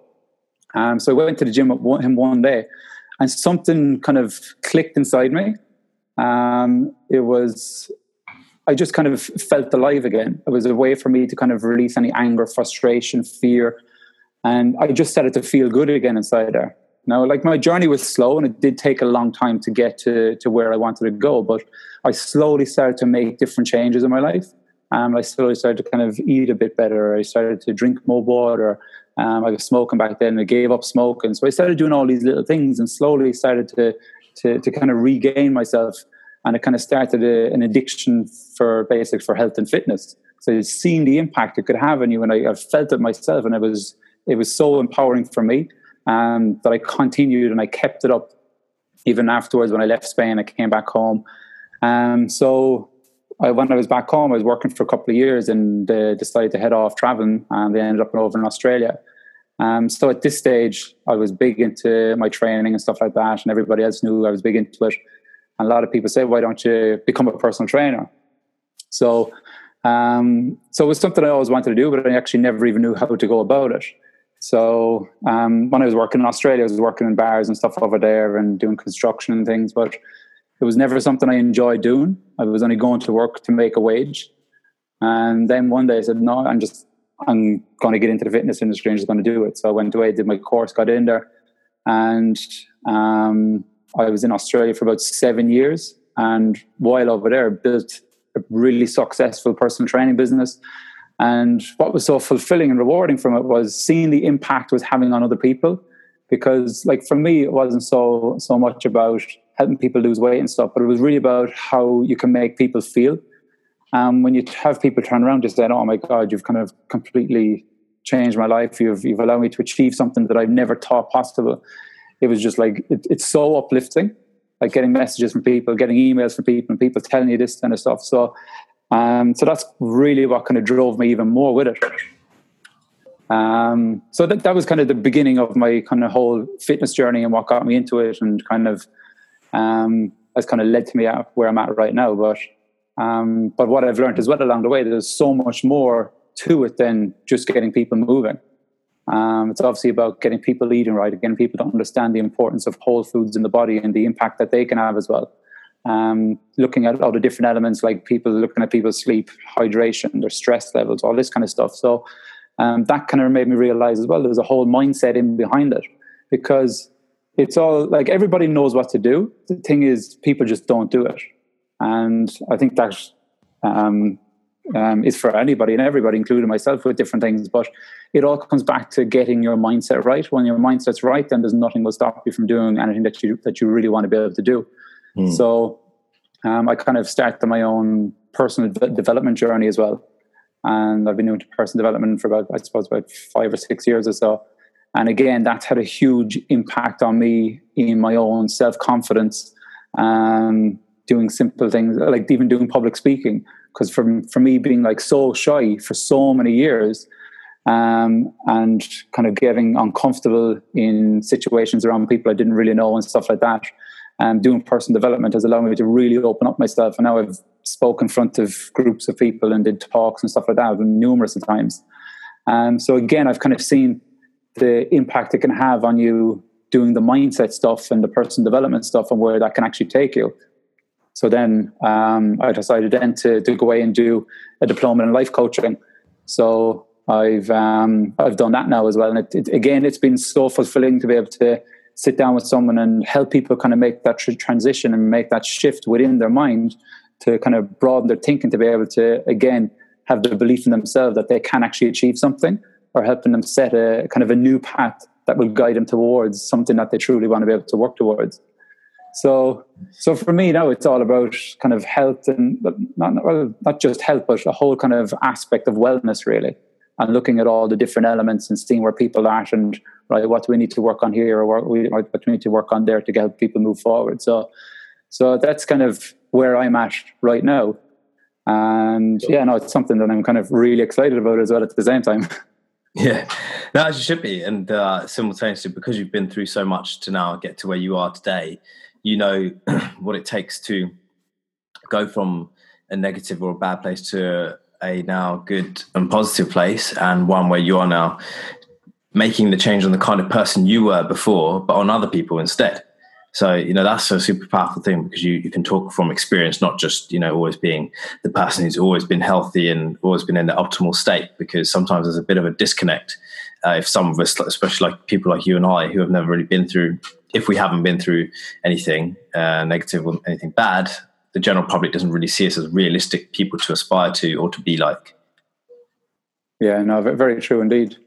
Um, 0.75 0.99
so 0.99 1.11
I 1.11 1.15
went 1.15 1.39
to 1.39 1.45
the 1.45 1.51
gym 1.51 1.69
with 1.69 2.01
him 2.01 2.15
one 2.15 2.43
day, 2.43 2.65
and 3.19 3.29
something 3.29 3.99
kind 4.01 4.19
of 4.19 4.39
clicked 4.61 4.97
inside 4.97 5.31
me. 5.31 5.55
Um, 6.19 6.95
it 7.09 7.21
was 7.21 7.91
I 8.67 8.75
just 8.75 8.93
kind 8.93 9.07
of 9.07 9.19
felt 9.21 9.73
alive 9.73 10.05
again. 10.05 10.41
It 10.45 10.51
was 10.51 10.65
a 10.65 10.75
way 10.75 10.93
for 10.93 11.09
me 11.09 11.25
to 11.25 11.35
kind 11.35 11.51
of 11.51 11.63
release 11.63 11.97
any 11.97 12.11
anger, 12.11 12.45
frustration, 12.45 13.23
fear, 13.23 13.79
and 14.43 14.75
I 14.79 14.87
just 14.91 15.11
started 15.11 15.33
to 15.33 15.41
feel 15.41 15.69
good 15.69 15.89
again 15.89 16.17
inside 16.17 16.53
there. 16.53 16.75
Now, 17.07 17.25
like 17.25 17.43
my 17.43 17.57
journey 17.57 17.87
was 17.87 18.07
slow 18.07 18.37
and 18.37 18.45
it 18.45 18.61
did 18.61 18.77
take 18.77 19.01
a 19.01 19.05
long 19.05 19.31
time 19.31 19.59
to 19.61 19.71
get 19.71 19.97
to, 19.99 20.35
to 20.35 20.49
where 20.51 20.71
I 20.71 20.75
wanted 20.75 21.05
to 21.05 21.11
go, 21.11 21.41
but 21.41 21.63
I 22.03 22.11
slowly 22.11 22.65
started 22.65 22.97
to 22.97 23.07
make 23.07 23.39
different 23.39 23.67
changes 23.67 24.03
in 24.03 24.11
my 24.11 24.19
life. 24.19 24.45
Um, 24.91 25.15
I 25.17 25.21
slowly 25.21 25.55
started 25.55 25.83
to 25.83 25.89
kind 25.89 26.03
of 26.03 26.19
eat 26.19 26.51
a 26.51 26.55
bit 26.55 26.77
better. 26.77 27.15
I 27.15 27.23
started 27.23 27.61
to 27.61 27.73
drink 27.73 28.07
more 28.07 28.23
water. 28.23 28.79
Um, 29.17 29.43
I 29.45 29.49
was 29.51 29.63
smoking 29.63 29.97
back 29.97 30.19
then. 30.19 30.37
I 30.37 30.43
gave 30.43 30.71
up 30.71 30.83
smoking. 30.83 31.33
So 31.33 31.47
I 31.47 31.49
started 31.49 31.79
doing 31.79 31.91
all 31.91 32.05
these 32.05 32.23
little 32.23 32.43
things 32.43 32.79
and 32.79 32.89
slowly 32.89 33.33
started 33.33 33.67
to, 33.69 33.95
to, 34.39 34.59
to 34.59 34.71
kind 34.71 34.91
of 34.91 34.97
regain 34.97 35.53
myself. 35.53 35.95
And 36.45 36.55
it 36.55 36.61
kind 36.61 36.75
of 36.75 36.81
started 36.81 37.23
a, 37.23 37.53
an 37.53 37.61
addiction 37.61 38.27
for 38.55 38.85
basic 38.89 39.21
for 39.21 39.35
health 39.35 39.57
and 39.57 39.69
fitness. 39.69 40.15
So 40.41 40.61
seeing 40.61 41.05
the 41.05 41.17
impact 41.17 41.57
it 41.57 41.63
could 41.63 41.75
have 41.75 42.01
on 42.01 42.11
you, 42.11 42.23
and 42.23 42.31
I, 42.31 42.49
I 42.49 42.53
felt 42.55 42.93
it 42.93 42.99
myself, 42.99 43.45
and 43.45 43.53
it 43.53 43.61
was 43.61 43.95
it 44.27 44.35
was 44.35 44.55
so 44.55 44.79
empowering 44.79 45.25
for 45.25 45.43
me 45.43 45.67
um, 46.07 46.59
that 46.63 46.71
I 46.71 46.77
continued 46.77 47.51
and 47.51 47.59
I 47.59 47.65
kept 47.65 48.05
it 48.05 48.11
up 48.11 48.31
even 49.05 49.29
afterwards 49.29 49.71
when 49.71 49.81
I 49.81 49.85
left 49.85 50.05
Spain. 50.05 50.39
I 50.39 50.43
came 50.43 50.69
back 50.69 50.87
home. 50.87 51.23
Um, 51.81 52.29
so 52.29 52.89
I, 53.41 53.51
when 53.51 53.71
I 53.71 53.75
was 53.75 53.87
back 53.87 54.09
home, 54.09 54.31
I 54.31 54.35
was 54.35 54.43
working 54.43 54.71
for 54.71 54.83
a 54.83 54.85
couple 54.85 55.11
of 55.11 55.15
years 55.17 55.49
and 55.49 55.89
uh, 55.89 56.15
decided 56.15 56.51
to 56.51 56.59
head 56.59 56.73
off 56.73 56.95
traveling, 56.95 57.45
and 57.49 57.75
they 57.75 57.81
ended 57.81 58.01
up 58.01 58.13
over 58.15 58.37
in 58.37 58.45
Australia. 58.45 58.97
Um, 59.59 59.89
so 59.89 60.09
at 60.09 60.21
this 60.21 60.37
stage, 60.37 60.95
I 61.07 61.15
was 61.15 61.31
big 61.31 61.59
into 61.59 62.15
my 62.17 62.29
training 62.29 62.73
and 62.73 62.81
stuff 62.81 63.01
like 63.01 63.13
that, 63.13 63.43
and 63.43 63.51
everybody 63.51 63.83
else 63.83 64.03
knew 64.03 64.25
I 64.25 64.31
was 64.31 64.41
big 64.41 64.55
into 64.55 64.85
it. 64.85 64.95
And 65.57 65.67
a 65.67 65.69
lot 65.69 65.83
of 65.83 65.91
people 65.91 66.09
said, 66.09 66.29
"Why 66.29 66.39
don't 66.39 66.63
you 66.63 67.01
become 67.05 67.27
a 67.27 67.37
personal 67.37 67.67
trainer?" 67.67 68.09
So, 68.89 69.31
um, 69.83 70.57
so 70.71 70.85
it 70.85 70.87
was 70.87 70.99
something 70.99 71.23
I 71.23 71.29
always 71.29 71.49
wanted 71.49 71.71
to 71.71 71.75
do, 71.75 71.91
but 71.91 72.07
I 72.07 72.15
actually 72.15 72.39
never 72.39 72.65
even 72.65 72.81
knew 72.81 72.95
how 72.95 73.07
to 73.07 73.27
go 73.27 73.39
about 73.39 73.71
it. 73.71 73.85
So 74.39 75.07
um, 75.27 75.69
when 75.69 75.81
I 75.81 75.85
was 75.85 75.95
working 75.95 76.21
in 76.21 76.27
Australia, 76.27 76.63
I 76.63 76.63
was 76.63 76.79
working 76.79 77.07
in 77.07 77.15
bars 77.15 77.49
and 77.49 77.57
stuff 77.57 77.77
over 77.81 77.99
there 77.99 78.37
and 78.37 78.57
doing 78.57 78.77
construction 78.77 79.33
and 79.33 79.45
things, 79.45 79.73
but 79.73 79.95
it 80.61 80.65
was 80.65 80.77
never 80.77 80.99
something 80.99 81.29
I 81.29 81.35
enjoyed 81.35 81.81
doing. 81.81 82.17
I 82.39 82.45
was 82.45 82.63
only 82.63 82.77
going 82.77 83.01
to 83.01 83.11
work 83.11 83.43
to 83.43 83.51
make 83.51 83.75
a 83.75 83.81
wage. 83.81 84.29
And 85.01 85.49
then 85.49 85.69
one 85.69 85.87
day 85.87 85.97
I 85.97 86.01
said, 86.01 86.21
no, 86.21 86.45
I'm 86.45 86.59
just 86.59 86.85
I'm 87.27 87.63
going 87.81 87.93
to 87.93 87.99
get 87.99 88.09
into 88.09 88.25
the 88.25 88.31
fitness 88.31 88.61
industry 88.61 88.91
and 88.91 88.97
just 88.97 89.07
going 89.07 89.23
to 89.23 89.23
do 89.23 89.43
it. 89.43 89.57
So 89.57 89.69
I 89.69 89.71
went 89.71 89.93
away, 89.95 90.11
did 90.11 90.25
my 90.25 90.37
course, 90.37 90.71
got 90.71 90.89
in 90.89 91.05
there, 91.05 91.29
and 91.85 92.37
um, 92.87 93.63
I 93.97 94.09
was 94.09 94.23
in 94.23 94.31
Australia 94.31 94.73
for 94.73 94.85
about 94.85 95.01
seven 95.01 95.49
years. 95.49 95.95
And 96.17 96.61
while 96.77 97.09
over 97.09 97.29
there, 97.29 97.49
built 97.49 98.01
a 98.37 98.41
really 98.49 98.85
successful 98.85 99.53
personal 99.53 99.87
training 99.87 100.15
business. 100.15 100.59
And 101.19 101.63
what 101.77 101.93
was 101.93 102.05
so 102.05 102.19
fulfilling 102.19 102.69
and 102.69 102.79
rewarding 102.79 103.17
from 103.17 103.35
it 103.35 103.43
was 103.43 103.75
seeing 103.75 104.09
the 104.09 104.25
impact 104.25 104.71
it 104.71 104.75
was 104.75 104.83
having 104.83 105.11
on 105.13 105.23
other 105.23 105.35
people. 105.35 105.81
Because, 106.29 106.85
like 106.85 107.03
for 107.07 107.15
me, 107.15 107.41
it 107.41 107.51
wasn't 107.51 107.83
so 107.83 108.35
so 108.37 108.59
much 108.59 108.85
about 108.85 109.21
helping 109.55 109.77
people 109.77 110.01
lose 110.01 110.19
weight 110.19 110.39
and 110.39 110.49
stuff, 110.49 110.71
but 110.73 110.83
it 110.83 110.85
was 110.85 110.99
really 110.99 111.17
about 111.17 111.51
how 111.53 112.01
you 112.03 112.15
can 112.15 112.31
make 112.31 112.57
people 112.57 112.81
feel. 112.81 113.17
Um, 113.91 114.21
when 114.21 114.35
you 114.35 114.43
have 114.61 114.81
people 114.81 115.01
turn 115.01 115.23
around 115.23 115.43
and 115.43 115.53
say, 115.53 115.65
"Oh 115.65 115.85
my 115.85 115.97
God, 115.97 116.31
you've 116.31 116.43
kind 116.43 116.59
of 116.59 116.71
completely 116.89 117.65
changed 118.03 118.37
my 118.37 118.45
life. 118.45 118.79
You've 118.79 119.03
you've 119.03 119.19
allowed 119.19 119.41
me 119.41 119.49
to 119.49 119.61
achieve 119.61 119.95
something 119.95 120.27
that 120.27 120.37
I've 120.37 120.49
never 120.49 120.75
thought 120.75 121.09
possible." 121.09 121.63
It 122.21 122.27
was 122.27 122.41
just 122.41 122.57
like 122.57 122.85
it, 122.89 123.07
it's 123.09 123.25
so 123.25 123.55
uplifting, 123.55 124.15
like 124.61 124.73
getting 124.73 124.91
messages 124.91 125.31
from 125.31 125.43
people, 125.43 125.75
getting 125.75 125.97
emails 125.97 126.35
from 126.35 126.45
people, 126.45 126.73
and 126.73 126.79
people 126.79 127.01
telling 127.01 127.29
you 127.29 127.37
this 127.37 127.59
kind 127.59 127.73
of 127.73 127.79
stuff. 127.79 128.01
So, 128.01 128.35
um, 128.91 129.33
so 129.33 129.45
that's 129.45 129.65
really 129.79 130.25
what 130.25 130.45
kind 130.45 130.57
of 130.57 130.65
drove 130.65 130.99
me 130.99 131.09
even 131.09 131.29
more 131.29 131.55
with 131.55 131.67
it. 131.67 131.83
Um, 133.29 134.01
so 134.11 134.25
that 134.25 134.43
that 134.43 134.55
was 134.55 134.65
kind 134.65 134.81
of 134.81 134.87
the 134.87 134.95
beginning 134.95 135.37
of 135.37 135.55
my 135.55 135.81
kind 135.81 136.03
of 136.03 136.11
whole 136.11 136.47
fitness 136.59 136.93
journey 136.93 137.23
and 137.23 137.31
what 137.31 137.47
got 137.47 137.65
me 137.65 137.75
into 137.75 137.99
it, 137.99 138.19
and 138.21 138.43
kind 138.47 138.67
of 138.67 138.87
um, 139.53 140.11
has 140.35 140.45
kind 140.45 140.61
of 140.61 140.67
led 140.67 140.85
to 140.87 140.97
me 140.97 141.05
at 141.07 141.31
where 141.35 141.47
I'm 141.47 141.57
at 141.57 141.75
right 141.75 141.93
now. 141.93 142.13
But 142.15 142.37
um, 142.99 143.53
but 143.57 143.69
what 143.69 143.83
I've 143.83 143.97
learned 143.97 144.19
as 144.19 144.27
well 144.27 144.41
along 144.41 144.63
the 144.63 144.69
way, 144.69 144.83
there's 144.83 145.09
so 145.09 145.33
much 145.33 145.63
more 145.63 146.11
to 146.35 146.65
it 146.65 146.77
than 146.77 147.13
just 147.25 147.47
getting 147.47 147.71
people 147.71 147.97
moving. 147.97 148.37
Um, 149.11 149.49
it's 149.49 149.61
obviously 149.61 149.89
about 149.89 150.21
getting 150.21 150.39
people 150.39 150.71
eating 150.73 150.93
right, 150.93 151.19
getting 151.19 151.37
people 151.37 151.57
to 151.59 151.63
understand 151.63 152.13
the 152.13 152.19
importance 152.19 152.67
of 152.67 152.77
whole 152.81 153.03
foods 153.03 153.35
in 153.35 153.41
the 153.41 153.49
body 153.49 153.77
and 153.77 153.93
the 153.93 154.05
impact 154.05 154.37
that 154.39 154.51
they 154.51 154.65
can 154.65 154.77
have 154.77 154.97
as 154.97 155.07
well. 155.09 155.31
Um, 155.85 156.37
looking 156.57 156.85
at 156.85 157.01
all 157.01 157.11
the 157.11 157.21
different 157.21 157.49
elements, 157.49 157.83
like 157.83 158.05
people 158.05 158.33
looking 158.33 158.61
at 158.61 158.69
people's 158.69 159.01
sleep, 159.01 159.31
hydration, 159.57 160.19
their 160.19 160.29
stress 160.29 160.75
levels, 160.75 161.01
all 161.01 161.15
this 161.15 161.29
kind 161.29 161.43
of 161.43 161.49
stuff. 161.49 161.73
So 161.73 162.05
um, 162.59 162.83
that 162.85 163.07
kind 163.07 163.23
of 163.23 163.31
made 163.31 163.47
me 163.47 163.55
realize 163.55 163.99
as 163.99 164.07
well 164.07 164.21
there's 164.21 164.37
a 164.37 164.43
whole 164.43 164.67
mindset 164.67 165.15
in 165.15 165.37
behind 165.37 165.73
it 165.73 165.85
because 166.29 166.91
it's 167.37 167.55
all 167.55 167.87
like 167.87 168.09
everybody 168.09 168.45
knows 168.45 168.75
what 168.75 168.89
to 168.89 168.99
do. 168.99 169.31
The 169.47 169.55
thing 169.55 169.83
is, 169.83 170.15
people 170.21 170.45
just 170.45 170.67
don't 170.67 170.91
do 170.91 171.05
it. 171.05 171.21
And 171.79 172.29
I 172.51 172.57
think 172.57 172.75
that 172.75 172.95
um, 173.63 174.19
um, 174.75 175.03
is 175.03 175.17
for 175.17 175.35
anybody 175.35 175.73
and 175.73 175.81
everybody, 175.81 176.17
including 176.17 176.47
myself, 176.47 176.85
with 176.85 176.97
different 176.97 177.23
things. 177.23 177.47
But 177.47 177.67
it 178.13 178.23
all 178.23 178.37
comes 178.37 178.63
back 178.63 178.89
to 178.91 179.05
getting 179.05 179.43
your 179.43 179.57
mindset 179.57 180.05
right. 180.05 180.25
When 180.31 180.45
your 180.45 180.57
mindset's 180.57 181.03
right, 181.03 181.27
then 181.27 181.41
there's 181.41 181.53
nothing 181.53 181.83
will 181.83 181.91
stop 181.91 182.23
you 182.25 182.31
from 182.31 182.47
doing 182.47 182.77
anything 182.77 183.03
that 183.03 183.23
you 183.23 183.39
that 183.43 183.61
you 183.61 183.67
really 183.67 183.89
want 183.89 184.03
to 184.03 184.07
be 184.09 184.17
able 184.17 184.33
to 184.33 184.41
do. 184.41 184.67
Mm. 185.17 185.33
So 185.33 185.79
um, 186.45 186.69
I 186.69 186.75
kind 186.75 186.97
of 186.97 187.07
started 187.07 187.45
my 187.47 187.61
own 187.61 188.13
personal 188.33 188.71
development 188.71 189.37
journey 189.37 189.67
as 189.67 189.77
well, 189.77 190.03
and 190.63 191.09
I've 191.09 191.17
been 191.17 191.27
doing 191.27 191.41
personal 191.55 191.83
development 191.83 192.21
for 192.21 192.27
about 192.27 192.47
I 192.53 192.57
suppose 192.57 192.87
about 192.87 193.09
five 193.11 193.53
or 193.53 193.57
six 193.57 193.87
years 193.87 194.07
or 194.07 194.13
so. 194.13 194.43
And 194.95 195.07
again, 195.07 195.43
that's 195.43 195.65
had 195.65 195.77
a 195.77 195.83
huge 195.83 196.39
impact 196.49 197.03
on 197.03 197.19
me 197.19 197.61
in 197.75 197.99
my 197.99 198.15
own 198.15 198.49
self 198.49 198.77
confidence. 198.79 199.53
Um, 199.97 200.79
doing 201.09 201.27
simple 201.27 201.69
things 201.69 201.97
like 201.97 202.29
even 202.29 202.47
doing 202.47 202.67
public 202.67 202.95
speaking 202.95 203.43
because 203.73 203.89
for, 203.89 204.21
for 204.31 204.39
me 204.39 204.59
being 204.59 204.83
like 204.83 205.01
so 205.01 205.33
shy 205.33 205.75
for 205.77 205.95
so 205.95 206.33
many 206.35 206.53
years 206.53 207.07
um, 207.65 208.31
and 208.45 208.87
kind 209.11 209.27
of 209.27 209.33
getting 209.35 209.75
uncomfortable 209.75 210.59
in 210.75 211.21
situations 211.23 211.83
around 211.83 212.07
people 212.07 212.31
I 212.31 212.35
didn't 212.35 212.53
really 212.53 212.75
know 212.75 212.95
and 212.95 213.03
stuff 213.03 213.27
like 213.27 213.41
that. 213.41 213.63
Um, 214.21 214.41
doing 214.41 214.61
personal 214.61 214.99
development 214.99 215.33
has 215.33 215.45
allowed 215.45 215.63
me 215.63 215.75
to 215.75 215.85
really 215.85 216.17
open 216.17 216.45
up 216.45 216.59
myself. 216.59 216.97
And 216.97 217.05
now 217.05 217.19
I've 217.19 217.37
spoken 217.63 218.05
in 218.05 218.09
front 218.09 218.37
of 218.37 218.53
groups 218.73 219.07
of 219.07 219.17
people 219.17 219.53
and 219.53 219.63
did 219.63 219.79
talks 219.79 220.21
and 220.21 220.29
stuff 220.29 220.45
like 220.47 220.57
that 220.57 220.77
numerous 220.79 221.35
times. 221.35 221.81
Um, 222.45 222.79
so 222.79 222.97
again, 222.97 223.27
I've 223.27 223.39
kind 223.39 223.53
of 223.53 223.61
seen 223.61 224.01
the 224.55 224.93
impact 224.93 225.33
it 225.33 225.39
can 225.39 225.51
have 225.51 225.83
on 225.85 225.97
you 225.97 226.43
doing 226.69 226.93
the 226.93 227.01
mindset 227.01 227.53
stuff 227.53 227.91
and 227.91 228.03
the 228.03 228.07
personal 228.07 228.45
development 228.45 228.85
stuff 228.85 229.09
and 229.09 229.19
where 229.19 229.39
that 229.39 229.55
can 229.55 229.63
actually 229.63 229.87
take 229.87 230.15
you. 230.15 230.35
So 231.13 231.27
then 231.29 231.71
um, 231.83 232.37
I 232.41 232.51
decided 232.51 232.91
then 232.91 233.13
to, 233.15 233.41
to 233.41 233.55
go 233.55 233.65
away 233.65 233.81
and 233.81 233.93
do 233.93 234.25
a 234.61 234.67
diploma 234.67 235.03
in 235.03 235.11
life 235.11 235.31
coaching. 235.31 235.77
So 236.25 236.85
I've 237.07 237.49
um, 237.49 238.13
I've 238.19 238.37
done 238.37 238.51
that 238.51 238.69
now 238.69 238.87
as 238.87 238.95
well, 238.95 239.09
and 239.09 239.19
it, 239.19 239.33
it, 239.33 239.47
again, 239.53 239.83
it's 239.83 239.97
been 239.97 240.17
so 240.17 240.47
fulfilling 240.47 240.99
to 240.99 241.07
be 241.07 241.15
able 241.15 241.31
to 241.31 241.61
sit 241.95 242.17
down 242.17 242.35
with 242.35 242.45
someone 242.45 242.77
and 242.77 243.05
help 243.05 243.31
people 243.31 243.57
kind 243.57 243.73
of 243.73 243.79
make 243.79 244.03
that 244.03 244.19
tr- 244.19 244.31
transition 244.33 244.93
and 244.93 245.09
make 245.09 245.29
that 245.31 245.45
shift 245.45 245.87
within 245.87 246.19
their 246.19 246.29
mind 246.29 246.75
to 247.21 247.37
kind 247.39 247.55
of 247.55 247.79
broaden 247.79 248.07
their 248.07 248.15
thinking 248.15 248.49
to 248.51 248.57
be 248.57 248.67
able 248.67 248.85
to 248.85 249.27
again 249.27 249.69
have 250.05 250.23
the 250.23 250.35
belief 250.35 250.65
in 250.65 250.71
themselves 250.71 251.15
that 251.15 251.27
they 251.27 251.39
can 251.39 251.63
actually 251.63 251.89
achieve 251.89 252.17
something, 252.17 252.59
or 252.93 253.03
helping 253.03 253.31
them 253.31 253.43
set 253.43 253.73
a 253.73 254.07
kind 254.09 254.23
of 254.23 254.31
a 254.31 254.35
new 254.35 254.59
path 254.59 255.05
that 255.25 255.37
will 255.37 255.49
guide 255.49 255.75
them 255.75 255.85
towards 255.85 256.41
something 256.41 256.75
that 256.75 256.91
they 256.91 256.97
truly 256.97 257.27
want 257.27 257.41
to 257.41 257.45
be 257.45 257.53
able 257.53 257.63
to 257.63 257.77
work 257.77 257.95
towards. 257.95 258.39
So, 259.13 259.65
so 259.91 260.15
for 260.15 260.33
me 260.33 260.51
now, 260.51 260.69
it's 260.69 260.85
all 260.85 261.01
about 261.01 261.35
kind 261.61 261.73
of 261.73 261.83
health 261.83 262.27
and 262.27 262.57
not 262.95 263.23
well, 263.23 263.53
not 263.65 263.79
just 263.79 264.01
health, 264.01 264.25
but 264.27 264.45
a 264.45 264.51
whole 264.51 264.75
kind 264.75 264.93
of 264.93 265.13
aspect 265.21 265.67
of 265.67 265.75
wellness, 265.75 266.25
really, 266.25 266.55
and 266.99 267.13
looking 267.13 267.39
at 267.39 267.47
all 267.47 267.67
the 267.67 267.75
different 267.75 268.05
elements 268.05 268.49
and 268.49 268.59
seeing 268.59 268.81
where 268.81 268.91
people 268.91 269.27
are 269.27 269.41
at 269.41 269.53
and 269.53 269.79
right, 270.09 270.27
what 270.27 270.45
do 270.45 270.51
we 270.51 270.57
need 270.57 270.71
to 270.71 270.81
work 270.81 271.03
on 271.03 271.13
here, 271.13 271.39
or 271.39 271.45
what, 271.45 271.69
we, 271.69 271.87
what 271.89 272.11
do 272.11 272.19
we 272.27 272.33
need 272.33 272.41
to 272.41 272.51
work 272.51 272.71
on 272.71 272.85
there 272.85 273.01
to 273.01 273.11
help 273.13 273.37
people 273.39 273.61
move 273.61 273.79
forward. 273.79 274.21
So, 274.21 274.49
so 275.09 275.37
that's 275.37 275.65
kind 275.65 275.81
of 275.81 276.13
where 276.31 276.57
I'm 276.57 276.75
at 276.75 276.93
right 277.21 277.43
now. 277.43 277.77
And 278.45 279.23
yeah, 279.27 279.43
no, 279.43 279.55
it's 279.55 279.71
something 279.71 279.99
that 279.99 280.09
I'm 280.09 280.23
kind 280.23 280.37
of 280.37 280.51
really 280.51 280.81
excited 280.81 281.17
about 281.17 281.39
as 281.39 281.51
well 281.51 281.63
at 281.63 281.75
the 281.75 281.83
same 281.83 282.01
time. 282.01 282.27
Yeah, 282.95 283.29
no, 283.75 283.85
as 283.85 283.97
you 283.97 284.03
should 284.03 284.23
be, 284.23 284.41
and 284.41 284.69
uh, 284.71 285.05
simultaneously 285.05 285.71
because 285.71 285.99
you've 285.99 286.11
been 286.11 286.27
through 286.27 286.47
so 286.47 286.65
much 286.65 286.99
to 287.01 287.11
now 287.11 287.35
get 287.35 287.57
to 287.59 287.67
where 287.67 287.77
you 287.77 287.95
are 287.95 288.11
today 288.11 288.59
you 289.03 289.17
know 289.17 289.51
what 289.99 290.15
it 290.15 290.25
takes 290.25 290.59
to 290.59 290.89
go 291.89 292.07
from 292.07 292.49
a 292.89 292.95
negative 292.95 293.41
or 293.43 293.51
a 293.51 293.55
bad 293.55 293.77
place 293.77 294.09
to 294.09 294.57
a 294.81 295.01
now 295.03 295.37
good 295.37 295.83
and 295.95 296.09
positive 296.09 296.49
place 296.49 296.95
and 296.97 297.27
one 297.27 297.49
where 297.49 297.59
you 297.59 297.77
are 297.77 297.87
now 297.87 298.17
making 299.13 299.51
the 299.51 299.57
change 299.57 299.83
on 299.83 299.91
the 299.91 299.97
kind 299.97 300.21
of 300.21 300.29
person 300.29 300.65
you 300.65 300.83
were 300.83 301.03
before 301.03 301.59
but 301.59 301.75
on 301.75 301.89
other 301.89 302.07
people 302.07 302.39
instead. 302.39 302.83
So 303.31 303.53
you 303.53 303.73
know 303.73 303.83
that's 303.83 304.09
a 304.09 304.19
super 304.19 304.47
powerful 304.47 304.81
thing 304.81 305.03
because 305.03 305.23
you, 305.23 305.33
you 305.33 305.51
can 305.51 305.63
talk 305.63 305.91
from 305.93 306.09
experience 306.09 306.61
not 306.61 306.79
just 306.79 307.11
you 307.11 307.19
know 307.19 307.35
always 307.35 307.57
being 307.57 307.91
the 308.23 308.29
person 308.29 308.63
who's 308.63 308.77
always 308.77 309.05
been 309.05 309.21
healthy 309.21 309.69
and 309.69 309.97
always 310.01 310.23
been 310.23 310.37
in 310.37 310.47
the 310.47 310.53
optimal 310.53 310.95
state 310.95 311.29
because 311.37 311.69
sometimes 311.69 312.05
there's 312.05 312.17
a 312.17 312.23
bit 312.23 312.37
of 312.37 312.45
a 312.45 312.51
disconnect 312.51 313.17
uh, 313.67 313.71
if 313.71 313.87
some 313.87 314.09
of 314.09 314.19
us 314.19 314.39
especially 314.39 314.89
like 314.89 315.05
people 315.05 315.31
like 315.31 315.45
you 315.45 315.55
and 315.55 315.65
i 315.65 315.87
who 315.87 315.99
have 315.99 316.09
never 316.09 316.25
really 316.25 316.43
been 316.43 316.67
through 316.67 316.97
if 317.33 317.47
we 317.47 317.55
haven't 317.55 317.83
been 317.83 317.99
through 317.99 318.29
anything 318.63 319.15
uh, 319.35 319.63
negative 319.65 320.05
or 320.05 320.19
anything 320.27 320.51
bad, 320.51 320.91
the 321.33 321.39
general 321.39 321.65
public 321.65 321.91
doesn't 321.91 322.11
really 322.11 322.27
see 322.27 322.47
us 322.47 322.57
as 322.57 322.67
realistic 322.69 323.33
people 323.33 323.59
to 323.59 323.73
aspire 323.73 324.11
to 324.13 324.35
or 324.35 324.49
to 324.49 324.61
be 324.61 324.77
like. 324.77 325.15
Yeah, 326.59 326.81
no, 326.81 327.01
very 327.01 327.39
true 327.39 327.61
indeed. 327.61 327.97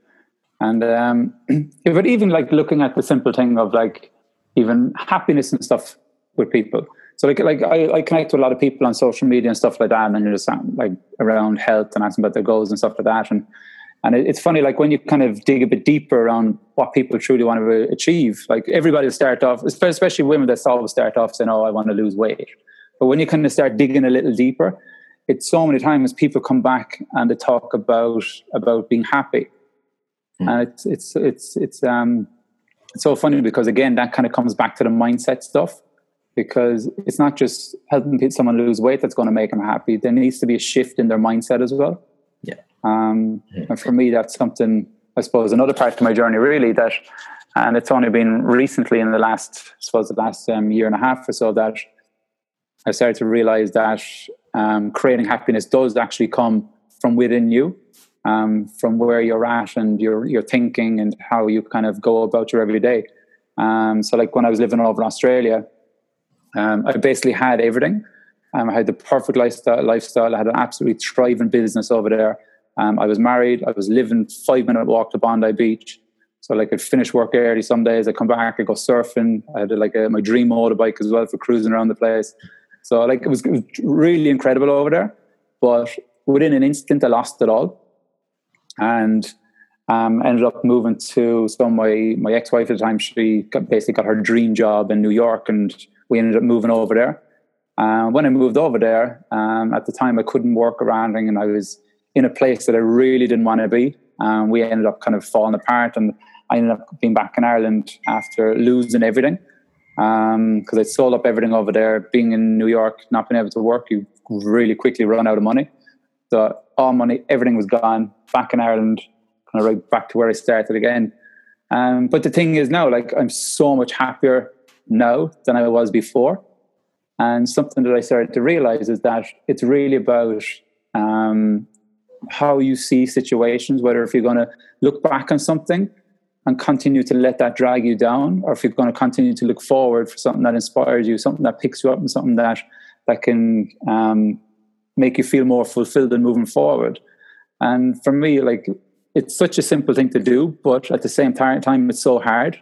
And 0.61 0.85
um, 0.85 1.35
but 1.85 2.07
even 2.07 2.31
like 2.31 2.53
looking 2.53 2.83
at 2.83 2.95
the 2.95 3.03
simple 3.03 3.33
thing 3.33 3.59
of 3.59 3.73
like 3.73 4.13
even 4.57 4.93
happiness 4.97 5.53
and 5.53 5.65
stuff 5.65 5.97
with 6.37 6.51
people. 6.51 6.87
So 7.17 7.29
like 7.29 7.39
like 7.39 7.63
I, 7.63 7.93
I 7.93 8.03
connect 8.03 8.33
with 8.33 8.41
a 8.41 8.43
lot 8.43 8.53
of 8.53 8.59
people 8.59 8.87
on 8.87 8.95
social 8.95 9.29
media 9.29 9.49
and 9.49 9.57
stuff 9.57 9.79
like 9.81 9.91
that, 9.91 10.11
and 10.11 10.25
you're 10.25 10.33
just 10.33 10.49
like 10.75 10.93
around 11.21 11.57
health 11.57 11.93
and 11.95 12.05
asking 12.05 12.25
about 12.25 12.35
their 12.35 12.43
goals 12.43 12.71
and 12.71 12.79
stuff 12.79 12.95
like 12.99 13.05
that. 13.05 13.31
And 13.31 13.47
and 14.05 14.17
it's 14.17 14.41
funny, 14.41 14.61
like 14.63 14.79
when 14.81 14.91
you 14.91 14.99
kind 14.99 15.23
of 15.23 15.45
dig 15.45 15.63
a 15.63 15.67
bit 15.67 15.85
deeper 15.85 16.23
around 16.23 16.59
what 16.75 16.93
people 16.93 17.19
truly 17.21 17.45
want 17.45 17.61
to 17.61 17.89
achieve, 17.93 18.45
like 18.49 18.69
everybody 18.69 19.07
will 19.07 19.13
start 19.13 19.45
off, 19.45 19.63
especially 19.63 20.25
women 20.25 20.49
that 20.49 20.61
always 20.67 20.91
start 20.91 21.17
off 21.17 21.35
saying, 21.35 21.49
Oh, 21.49 21.63
I 21.63 21.71
want 21.71 21.87
to 21.89 21.95
lose 21.95 22.17
weight. 22.17 22.49
But 22.99 23.07
when 23.07 23.21
you 23.21 23.27
kind 23.27 23.47
of 23.47 23.53
start 23.53 23.77
digging 23.77 24.05
a 24.05 24.11
little 24.11 24.33
deeper, 24.33 24.77
it's 25.29 25.49
so 25.49 25.67
many 25.67 25.79
times 25.79 26.13
people 26.13 26.41
come 26.41 26.63
back 26.63 27.03
and 27.13 27.31
they 27.31 27.37
talk 27.37 27.75
about 27.75 28.25
about 28.55 28.89
being 28.89 29.05
happy. 29.05 29.49
Mm. 30.41 30.51
And 30.51 30.69
it's 30.69 30.85
it's 30.85 31.17
it's 31.17 31.57
it's 31.57 31.83
um 31.85 32.27
it's 32.95 33.05
so 33.05 33.15
funny 33.15 33.41
because 33.41 33.69
again 33.69 33.95
that 33.95 34.13
kind 34.13 34.27
of 34.27 34.33
comes 34.33 34.53
back 34.53 34.75
to 34.77 34.85
the 34.85 34.91
mindset 34.91 35.45
stuff 35.45 35.81
because 36.35 36.91
it's 37.07 37.21
not 37.21 37.37
just 37.37 37.77
helping 37.89 38.31
someone 38.33 38.59
lose 38.59 38.81
weight 38.81 39.01
that's 39.01 39.15
going 39.15 39.27
to 39.27 39.33
make 39.33 39.51
them 39.51 39.61
happy. 39.61 39.97
There 39.97 40.11
needs 40.11 40.41
to 40.41 40.47
be 40.47 40.57
a 40.57 40.59
shift 40.59 40.99
in 40.99 41.07
their 41.09 41.19
mindset 41.19 41.63
as 41.63 41.73
well. 41.73 42.03
Um, 42.85 43.43
and 43.69 43.79
for 43.79 43.93
me, 43.93 44.11
that's 44.11 44.35
something, 44.35 44.87
I 45.17 45.21
suppose, 45.21 45.53
another 45.53 45.75
part 45.75 45.95
of 45.95 46.01
my 46.01 46.13
journey 46.13 46.39
really 46.39 46.73
that, 46.73 46.93
and 47.55 47.77
it's 47.77 47.91
only 47.91 48.11
been 48.11 48.43
recently 48.43 49.01
in 49.01 49.13
the 49.13 49.19
last, 49.19 49.73
I 49.73 49.81
suppose, 49.81 50.09
the 50.09 50.15
last 50.15 50.49
um, 50.49 50.71
year 50.71 50.87
and 50.87 50.95
a 50.95 50.99
half 50.99 51.29
or 51.29 51.33
so 51.33 51.53
that 51.53 51.77
I 52.87 52.91
started 52.91 53.17
to 53.17 53.27
realize 53.27 53.71
that 53.73 54.03
um, 54.55 54.91
creating 54.91 55.27
happiness 55.27 55.67
does 55.67 55.97
actually 55.97 56.29
come 56.29 56.69
from 57.01 57.17
within 57.17 57.51
you. 57.51 57.77
um, 58.25 58.69
from 58.69 58.99
where 58.99 59.21
you're 59.21 59.45
at 59.45 59.77
and 59.77 60.01
your 60.01 60.27
your 60.27 60.43
thinking 60.43 61.01
and 61.01 61.17
how 61.21 61.47
you 61.47 61.63
kind 61.63 61.87
of 61.87 62.01
go 62.01 62.23
about 62.23 62.53
your 62.53 62.63
everyday. 62.63 63.05
Um, 63.59 64.03
so, 64.03 64.17
like 64.17 64.35
when 64.35 64.45
I 64.45 64.51
was 64.51 64.61
living 64.61 64.81
all 64.81 64.89
over 64.89 65.03
in 65.03 65.07
Australia, 65.07 65.67
um, 66.57 66.87
I 66.87 66.97
basically 66.97 67.33
had 67.33 67.61
everything. 67.61 68.05
Um, 68.55 68.71
I 68.71 68.75
had 68.75 68.87
the 68.87 68.93
perfect 68.93 69.37
lifestyle. 69.37 69.83
Lifestyle. 69.83 70.35
I 70.35 70.39
had 70.39 70.47
an 70.47 70.57
absolutely 70.57 70.99
thriving 70.99 71.49
business 71.49 71.91
over 71.91 72.09
there. 72.09 72.39
Um, 72.77 72.99
I 72.99 73.07
was 73.07 73.19
married. 73.19 73.63
I 73.67 73.73
was 73.73 73.89
living 73.89 74.27
five 74.47 74.67
minute 74.67 74.87
walk 74.87 75.11
to 75.11 75.19
Bondi 75.19 75.53
Beach. 75.53 76.01
So 76.41 76.55
like 76.55 76.73
I'd 76.73 76.83
finish 76.83 77.15
work 77.15 77.31
early 77.35 77.63
some 77.63 77.85
days. 77.85 78.09
I'd 78.09 78.17
come 78.17 78.27
back. 78.27 78.57
I'd 78.59 78.67
go 78.67 78.75
surfing. 78.75 79.43
I 79.55 79.61
had 79.61 79.71
like 79.71 79.95
a, 79.95 80.09
my 80.09 80.21
dream 80.21 80.49
motorbike 80.49 81.01
as 81.01 81.09
well 81.09 81.27
for 81.27 81.39
cruising 81.39 81.73
around 81.73 81.89
the 81.89 81.95
place. 81.95 82.35
So 82.83 83.05
like 83.05 83.23
it 83.23 83.29
was, 83.29 83.43
it 83.45 83.51
was 83.51 83.63
really 83.85 84.29
incredible 84.29 84.71
over 84.71 84.91
there. 84.91 85.15
But 85.61 85.97
within 86.27 86.53
an 86.53 86.63
instant, 86.63 87.05
I 87.05 87.09
lost 87.09 87.41
it 87.41 87.49
all, 87.49 87.81
and 88.79 89.33
um, 89.89 90.25
ended 90.25 90.45
up 90.45 90.65
moving 90.65 90.99
to 90.99 91.49
so 91.49 91.71
my 91.71 92.17
my 92.19 92.33
ex 92.33 92.51
wife 92.51 92.71
at 92.71 92.79
the 92.79 92.85
time. 92.85 92.99
She 92.99 93.43
got, 93.43 93.69
basically 93.69 93.95
got 93.95 94.07
her 94.07 94.17
dream 94.17 94.55
job 94.55 94.91
in 94.91 95.01
New 95.01 95.11
York, 95.11 95.49
and 95.49 95.75
we 96.09 96.19
ended 96.19 96.37
up 96.37 96.43
moving 96.43 96.71
over 96.71 96.95
there. 96.95 97.23
Uh, 97.79 98.09
when 98.09 98.27
I 98.27 98.31
moved 98.31 98.57
over 98.57 98.79
there, 98.79 99.25
um, 99.31 99.73
at 99.73 99.87
the 99.87 99.93
time 99.93 100.19
I 100.19 100.23
couldn't 100.23 100.55
work 100.55 100.83
around, 100.83 101.17
and 101.17 101.39
I 101.39 101.47
was 101.47 101.79
in 102.15 102.25
a 102.25 102.31
place 102.31 102.67
that 102.67 102.75
I 102.75 102.79
really 102.79 103.27
didn't 103.27 103.45
want 103.45 103.61
to 103.61 103.69
be. 103.69 103.97
Um, 104.21 104.51
we 104.51 104.63
ended 104.63 104.87
up 104.87 105.01
kind 105.01 105.15
of 105.15 105.25
falling 105.25 105.55
apart, 105.55 105.97
and 105.97 106.15
I 106.51 106.59
ended 106.59 106.73
up 106.73 107.01
being 107.01 107.15
back 107.15 107.35
in 107.37 107.45
Ireland 107.45 107.99
after 108.07 108.55
losing 108.57 109.03
everything 109.03 109.39
because 109.97 110.35
um, 110.35 110.79
I 110.79 110.83
sold 110.83 111.15
up 111.15 111.27
everything 111.27 111.53
over 111.53 111.73
there. 111.73 112.09
Being 112.13 112.33
in 112.33 112.59
New 112.59 112.67
York, 112.67 113.01
not 113.11 113.29
being 113.29 113.41
able 113.41 113.51
to 113.51 113.61
work, 113.61 113.87
you 113.91 114.07
really 114.31 114.75
quickly 114.75 115.05
run 115.05 115.27
out 115.27 115.37
of 115.37 115.43
money. 115.43 115.69
So 116.31 116.57
all 116.79 116.93
money, 116.93 117.23
everything 117.29 117.57
was 117.57 117.67
gone. 117.67 118.13
Back 118.33 118.55
in 118.55 118.61
Ireland, 118.61 119.03
kind 119.51 119.61
of 119.61 119.67
right 119.67 119.91
back 119.91 120.09
to 120.11 120.19
where 120.19 120.29
I 120.29 120.33
started 120.33 120.77
again. 120.77 121.13
Um, 121.71 122.09
but 122.09 122.23
the 122.23 122.31
thing 122.31 122.57
is 122.57 122.69
now, 122.69 122.89
like 122.89 123.13
I'm 123.19 123.31
so 123.31 123.75
much 123.77 123.93
happier 123.93 124.51
now 124.89 125.31
than 125.45 125.57
I 125.57 125.67
was 125.69 125.91
before. 125.91 126.43
And 127.19 127.49
something 127.49 127.85
that 127.85 127.95
I 127.95 128.01
started 128.01 128.33
to 128.35 128.43
realize 128.43 128.89
is 128.89 129.01
that 129.01 129.27
it's 129.47 129.63
really 129.63 129.97
about 129.97 130.43
um, 130.95 131.67
how 132.31 132.59
you 132.59 132.77
see 132.77 133.07
situations, 133.07 133.83
whether 133.83 134.03
if 134.03 134.15
you're 134.15 134.23
going 134.23 134.37
to 134.37 134.49
look 134.81 135.03
back 135.03 135.31
on 135.33 135.39
something 135.39 135.91
and 136.47 136.59
continue 136.59 137.03
to 137.05 137.15
let 137.15 137.39
that 137.39 137.57
drag 137.57 137.85
you 137.85 137.97
down, 137.97 138.43
or 138.45 138.53
if 138.53 138.65
you're 138.65 138.73
going 138.73 138.93
to 138.93 138.99
continue 138.99 139.35
to 139.35 139.45
look 139.45 139.63
forward 139.63 140.11
for 140.11 140.19
something 140.19 140.43
that 140.43 140.55
inspires 140.55 141.07
you, 141.07 141.19
something 141.19 141.45
that 141.45 141.61
picks 141.61 141.85
you 141.85 141.93
up, 141.93 141.99
and 141.99 142.11
something 142.11 142.37
that 142.37 142.61
that 143.07 143.23
can 143.23 143.69
um, 143.89 144.41
make 144.97 145.19
you 145.19 145.25
feel 145.25 145.45
more 145.45 145.65
fulfilled 145.65 146.13
and 146.13 146.23
moving 146.23 146.47
forward. 146.47 147.01
And 147.61 148.03
for 148.03 148.13
me, 148.13 148.41
like 148.41 148.67
it's 149.15 149.37
such 149.37 149.59
a 149.59 149.63
simple 149.63 149.95
thing 149.95 150.11
to 150.11 150.19
do, 150.19 150.57
but 150.65 150.91
at 150.91 151.03
the 151.03 151.09
same 151.09 151.33
time, 151.33 151.91
it's 151.91 152.03
so 152.03 152.19
hard 152.19 152.61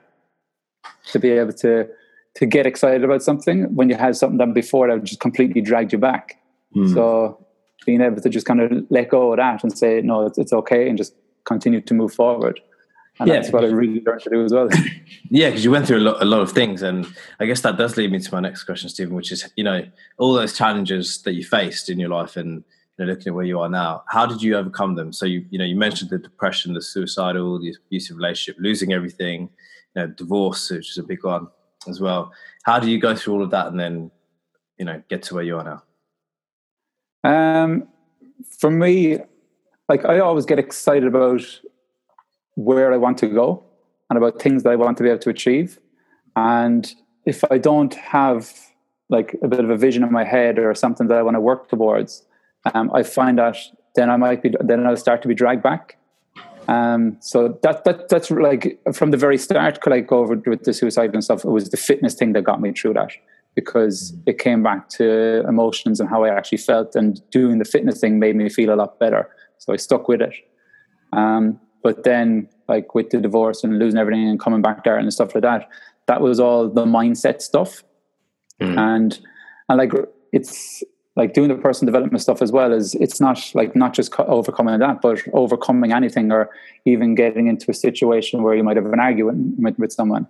to 1.12 1.18
be 1.18 1.30
able 1.30 1.52
to 1.54 1.88
to 2.36 2.46
get 2.46 2.66
excited 2.66 3.02
about 3.02 3.22
something 3.22 3.74
when 3.74 3.88
you 3.88 3.96
had 3.96 4.16
something 4.16 4.38
done 4.38 4.52
before 4.52 4.88
that 4.88 5.02
just 5.02 5.20
completely 5.20 5.60
dragged 5.60 5.92
you 5.92 5.98
back. 5.98 6.38
Mm. 6.76 6.94
So 6.94 7.44
being 7.86 8.00
able 8.00 8.20
to 8.20 8.28
just 8.28 8.46
kind 8.46 8.60
of 8.60 8.84
let 8.90 9.08
go 9.08 9.32
of 9.32 9.38
that 9.38 9.62
and 9.62 9.76
say, 9.76 10.00
no, 10.02 10.26
it's, 10.26 10.38
it's 10.38 10.52
okay 10.52 10.88
and 10.88 10.98
just 10.98 11.14
continue 11.44 11.80
to 11.80 11.94
move 11.94 12.12
forward. 12.12 12.60
And 13.18 13.28
yeah, 13.28 13.34
that's 13.34 13.52
what 13.52 13.64
I 13.64 13.68
really 13.68 14.00
learned 14.00 14.22
to 14.22 14.30
do 14.30 14.44
as 14.44 14.52
well. 14.52 14.68
yeah, 15.30 15.50
because 15.50 15.64
you 15.64 15.70
went 15.70 15.86
through 15.86 15.98
a 15.98 16.00
lot, 16.00 16.22
a 16.22 16.24
lot 16.24 16.40
of 16.40 16.52
things, 16.52 16.82
and 16.82 17.06
I 17.38 17.46
guess 17.46 17.60
that 17.62 17.76
does 17.76 17.96
lead 17.96 18.10
me 18.10 18.18
to 18.18 18.34
my 18.34 18.40
next 18.40 18.64
question, 18.64 18.88
Stephen, 18.88 19.14
which 19.14 19.30
is, 19.30 19.50
you 19.56 19.64
know, 19.64 19.84
all 20.18 20.32
those 20.32 20.56
challenges 20.56 21.20
that 21.22 21.34
you 21.34 21.44
faced 21.44 21.90
in 21.90 21.98
your 21.98 22.08
life, 22.08 22.36
and 22.36 22.64
you 22.98 23.04
know, 23.04 23.12
looking 23.12 23.28
at 23.28 23.34
where 23.34 23.44
you 23.44 23.60
are 23.60 23.68
now, 23.68 24.04
how 24.08 24.24
did 24.24 24.42
you 24.42 24.56
overcome 24.56 24.94
them? 24.94 25.12
So 25.12 25.26
you, 25.26 25.44
you 25.50 25.58
know, 25.58 25.66
you 25.66 25.76
mentioned 25.76 26.10
the 26.10 26.18
depression, 26.18 26.72
the 26.72 26.80
suicidal, 26.80 27.60
the 27.60 27.74
abusive 27.86 28.16
relationship, 28.16 28.60
losing 28.60 28.92
everything, 28.92 29.50
you 29.94 30.02
know, 30.02 30.06
divorce, 30.06 30.70
which 30.70 30.90
is 30.90 30.98
a 30.98 31.02
big 31.02 31.22
one 31.22 31.48
as 31.88 32.00
well. 32.00 32.32
How 32.64 32.78
do 32.78 32.90
you 32.90 32.98
go 32.98 33.14
through 33.14 33.34
all 33.34 33.42
of 33.42 33.50
that 33.50 33.66
and 33.66 33.78
then, 33.78 34.10
you 34.78 34.86
know, 34.86 35.02
get 35.08 35.22
to 35.24 35.34
where 35.34 35.44
you 35.44 35.58
are 35.58 35.64
now? 35.64 35.82
Um, 37.24 37.88
for 38.58 38.70
me, 38.70 39.18
like 39.88 40.04
I 40.04 40.20
always 40.20 40.46
get 40.46 40.58
excited 40.58 41.06
about 41.06 41.42
where 42.54 42.92
I 42.92 42.96
want 42.96 43.18
to 43.18 43.26
go 43.26 43.62
and 44.08 44.16
about 44.16 44.40
things 44.40 44.62
that 44.62 44.70
I 44.70 44.76
want 44.76 44.96
to 44.98 45.02
be 45.02 45.08
able 45.08 45.20
to 45.20 45.30
achieve. 45.30 45.78
And 46.36 46.92
if 47.26 47.44
I 47.50 47.58
don't 47.58 47.94
have 47.94 48.52
like 49.08 49.36
a 49.42 49.48
bit 49.48 49.60
of 49.60 49.70
a 49.70 49.76
vision 49.76 50.02
in 50.04 50.12
my 50.12 50.24
head 50.24 50.58
or 50.58 50.74
something 50.74 51.08
that 51.08 51.18
I 51.18 51.22
want 51.22 51.36
to 51.36 51.40
work 51.40 51.68
towards, 51.68 52.24
um, 52.74 52.90
I 52.94 53.02
find 53.02 53.38
that 53.38 53.56
then 53.96 54.08
I 54.10 54.16
might 54.16 54.42
be 54.42 54.54
then 54.60 54.86
I'll 54.86 54.96
start 54.96 55.22
to 55.22 55.28
be 55.28 55.34
dragged 55.34 55.62
back. 55.62 55.96
Um, 56.68 57.16
so 57.20 57.58
that 57.62 57.84
that 57.84 58.08
that's 58.08 58.30
like 58.30 58.78
from 58.92 59.10
the 59.10 59.16
very 59.16 59.38
start, 59.38 59.84
like 59.86 60.12
over 60.12 60.36
with 60.36 60.62
the 60.62 60.72
suicide 60.72 61.12
and 61.12 61.24
stuff, 61.24 61.44
it 61.44 61.50
was 61.50 61.70
the 61.70 61.76
fitness 61.76 62.14
thing 62.14 62.32
that 62.34 62.42
got 62.42 62.60
me 62.60 62.72
through 62.72 62.94
that 62.94 63.10
because 63.54 64.14
it 64.26 64.38
came 64.38 64.62
back 64.62 64.88
to 64.90 65.44
emotions 65.48 66.00
and 66.00 66.08
how 66.08 66.24
I 66.24 66.34
actually 66.34 66.58
felt, 66.58 66.94
and 66.94 67.20
doing 67.30 67.58
the 67.58 67.64
fitness 67.64 68.00
thing 68.00 68.18
made 68.18 68.36
me 68.36 68.48
feel 68.48 68.72
a 68.72 68.76
lot 68.76 68.98
better. 68.98 69.28
So 69.58 69.72
I 69.72 69.76
stuck 69.76 70.08
with 70.08 70.22
it. 70.22 70.34
Um, 71.12 71.60
but 71.82 72.04
then, 72.04 72.48
like 72.68 72.94
with 72.94 73.10
the 73.10 73.20
divorce 73.20 73.64
and 73.64 73.78
losing 73.78 73.98
everything 73.98 74.28
and 74.28 74.38
coming 74.38 74.62
back 74.62 74.84
there 74.84 74.96
and 74.96 75.12
stuff 75.12 75.34
like 75.34 75.42
that, 75.42 75.68
that 76.06 76.20
was 76.20 76.38
all 76.38 76.68
the 76.68 76.84
mindset 76.84 77.42
stuff. 77.42 77.82
Mm. 78.60 78.78
And 78.78 79.20
and 79.68 79.78
like 79.78 79.92
it's 80.32 80.82
like 81.16 81.34
doing 81.34 81.48
the 81.48 81.54
personal 81.56 81.92
development 81.92 82.22
stuff 82.22 82.40
as 82.40 82.52
well 82.52 82.72
is 82.72 82.94
it's 82.94 83.20
not 83.20 83.38
like 83.54 83.74
not 83.74 83.94
just 83.94 84.12
overcoming 84.20 84.78
that, 84.78 85.00
but 85.00 85.20
overcoming 85.32 85.92
anything 85.92 86.30
or 86.30 86.50
even 86.84 87.14
getting 87.14 87.48
into 87.48 87.70
a 87.70 87.74
situation 87.74 88.42
where 88.42 88.54
you 88.54 88.62
might 88.62 88.76
have 88.76 88.86
an 88.86 89.00
argument 89.00 89.54
with, 89.58 89.78
with 89.78 89.92
someone. 89.92 90.26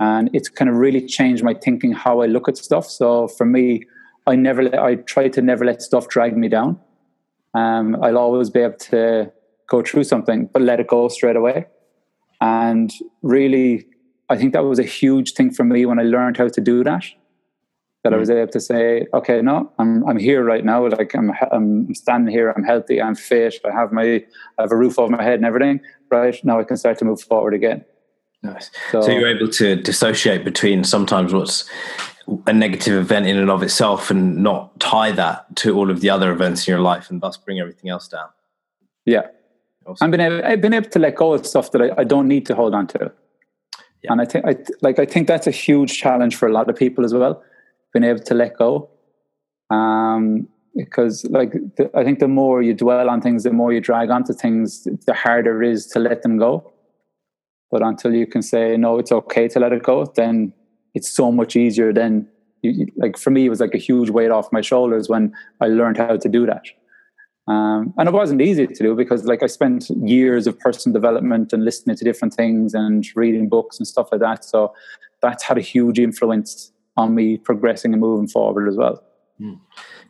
And 0.00 0.30
it's 0.32 0.48
kind 0.48 0.70
of 0.70 0.76
really 0.76 1.06
changed 1.06 1.44
my 1.44 1.54
thinking 1.54 1.92
how 1.92 2.22
I 2.22 2.26
look 2.26 2.48
at 2.48 2.56
stuff. 2.56 2.86
So 2.86 3.28
for 3.28 3.44
me, 3.44 3.84
I 4.26 4.34
never 4.34 4.62
let, 4.62 4.78
I 4.78 4.94
try 4.96 5.28
to 5.28 5.42
never 5.42 5.64
let 5.64 5.82
stuff 5.82 6.08
drag 6.08 6.36
me 6.36 6.48
down. 6.48 6.80
Um, 7.54 7.96
I'll 8.02 8.16
always 8.16 8.48
be 8.48 8.60
able 8.60 8.78
to 8.78 9.30
go 9.68 9.82
through 9.82 10.04
something, 10.04 10.48
but 10.52 10.62
let 10.62 10.80
it 10.80 10.86
go 10.86 11.08
straight 11.08 11.36
away. 11.36 11.66
And 12.40 12.90
really, 13.22 13.86
I 14.30 14.38
think 14.38 14.54
that 14.54 14.64
was 14.64 14.78
a 14.78 14.84
huge 14.84 15.34
thing 15.34 15.50
for 15.52 15.64
me 15.64 15.84
when 15.84 15.98
I 15.98 16.04
learned 16.04 16.38
how 16.38 16.48
to 16.48 16.60
do 16.60 16.82
that. 16.84 17.04
That 18.02 18.12
mm. 18.12 18.16
I 18.16 18.18
was 18.18 18.30
able 18.30 18.52
to 18.52 18.60
say, 18.60 19.06
okay, 19.12 19.42
no, 19.42 19.70
I'm 19.78 20.08
I'm 20.08 20.18
here 20.18 20.42
right 20.42 20.64
now. 20.64 20.86
Like 20.86 21.14
I'm 21.14 21.32
I'm 21.52 21.94
standing 21.94 22.32
here. 22.32 22.50
I'm 22.56 22.64
healthy. 22.64 23.02
I'm 23.02 23.14
fit. 23.14 23.56
I 23.66 23.72
have 23.72 23.92
my 23.92 24.24
I 24.58 24.62
have 24.62 24.72
a 24.72 24.76
roof 24.76 24.98
over 24.98 25.14
my 25.14 25.22
head 25.22 25.34
and 25.34 25.44
everything. 25.44 25.80
Right 26.10 26.42
now, 26.42 26.58
I 26.58 26.64
can 26.64 26.78
start 26.78 26.98
to 26.98 27.04
move 27.04 27.20
forward 27.20 27.52
again. 27.52 27.84
Nice. 28.42 28.70
So, 28.90 29.02
so, 29.02 29.10
you're 29.10 29.28
able 29.28 29.48
to 29.48 29.76
dissociate 29.76 30.44
between 30.44 30.82
sometimes 30.84 31.34
what's 31.34 31.68
a 32.46 32.52
negative 32.52 32.94
event 32.94 33.26
in 33.26 33.36
and 33.36 33.50
of 33.50 33.62
itself 33.62 34.10
and 34.10 34.42
not 34.42 34.78
tie 34.80 35.12
that 35.12 35.54
to 35.56 35.76
all 35.76 35.90
of 35.90 36.00
the 36.00 36.08
other 36.08 36.32
events 36.32 36.66
in 36.66 36.72
your 36.72 36.80
life 36.80 37.10
and 37.10 37.20
thus 37.20 37.36
bring 37.36 37.60
everything 37.60 37.90
else 37.90 38.08
down. 38.08 38.28
Yeah, 39.04 39.26
Awesome. 39.86 40.04
I've 40.04 40.10
been 40.10 40.20
able, 40.20 40.44
I've 40.44 40.60
been 40.60 40.74
able 40.74 40.90
to 40.90 40.98
let 40.98 41.16
go 41.16 41.32
of 41.32 41.46
stuff 41.46 41.72
that 41.72 41.82
I, 41.82 41.90
I 41.98 42.04
don't 42.04 42.28
need 42.28 42.46
to 42.46 42.54
hold 42.54 42.74
on 42.74 42.86
to. 42.88 43.12
Yeah. 44.02 44.12
And 44.12 44.20
I 44.20 44.24
think 44.24 44.44
I 44.46 44.56
like 44.82 44.98
I 44.98 45.04
think 45.04 45.26
that's 45.26 45.46
a 45.46 45.50
huge 45.50 45.98
challenge 45.98 46.36
for 46.36 46.48
a 46.48 46.52
lot 46.52 46.68
of 46.70 46.76
people 46.76 47.04
as 47.04 47.12
well, 47.12 47.42
being 47.92 48.04
able 48.04 48.20
to 48.20 48.34
let 48.34 48.56
go. 48.56 48.88
Um, 49.70 50.48
because 50.76 51.24
like 51.26 51.52
the, 51.76 51.90
I 51.94 52.04
think 52.04 52.18
the 52.20 52.28
more 52.28 52.62
you 52.62 52.74
dwell 52.74 53.10
on 53.10 53.20
things, 53.20 53.42
the 53.42 53.52
more 53.52 53.72
you 53.72 53.80
drag 53.80 54.10
onto 54.10 54.32
things, 54.32 54.86
the 55.06 55.14
harder 55.14 55.62
it 55.62 55.72
is 55.72 55.86
to 55.88 55.98
let 55.98 56.22
them 56.22 56.38
go. 56.38 56.69
But 57.70 57.82
until 57.82 58.14
you 58.14 58.26
can 58.26 58.42
say 58.42 58.76
no, 58.76 58.98
it's 58.98 59.12
okay 59.12 59.48
to 59.48 59.60
let 59.60 59.72
it 59.72 59.82
go, 59.82 60.04
then 60.04 60.52
it's 60.94 61.10
so 61.10 61.30
much 61.30 61.56
easier. 61.56 61.92
Then, 61.92 62.28
you, 62.62 62.86
like 62.96 63.16
for 63.16 63.30
me, 63.30 63.46
it 63.46 63.48
was 63.48 63.60
like 63.60 63.74
a 63.74 63.78
huge 63.78 64.10
weight 64.10 64.30
off 64.30 64.52
my 64.52 64.60
shoulders 64.60 65.08
when 65.08 65.32
I 65.60 65.66
learned 65.66 65.96
how 65.96 66.16
to 66.16 66.28
do 66.28 66.46
that. 66.46 66.64
Um, 67.46 67.94
and 67.96 68.08
it 68.08 68.12
wasn't 68.12 68.42
easy 68.42 68.66
to 68.66 68.82
do 68.82 68.94
because 68.94 69.24
like 69.24 69.42
I 69.42 69.46
spent 69.46 69.90
years 69.90 70.46
of 70.46 70.58
personal 70.58 70.92
development 70.92 71.52
and 71.52 71.64
listening 71.64 71.96
to 71.96 72.04
different 72.04 72.34
things 72.34 72.74
and 72.74 73.04
reading 73.16 73.48
books 73.48 73.78
and 73.78 73.86
stuff 73.86 74.08
like 74.12 74.20
that. 74.20 74.44
So 74.44 74.72
that's 75.20 75.42
had 75.42 75.58
a 75.58 75.62
huge 75.62 75.98
influence 75.98 76.72
on 76.96 77.14
me 77.14 77.38
progressing 77.38 77.92
and 77.92 78.00
moving 78.00 78.28
forward 78.28 78.68
as 78.68 78.76
well. 78.76 79.02
Mm. 79.40 79.58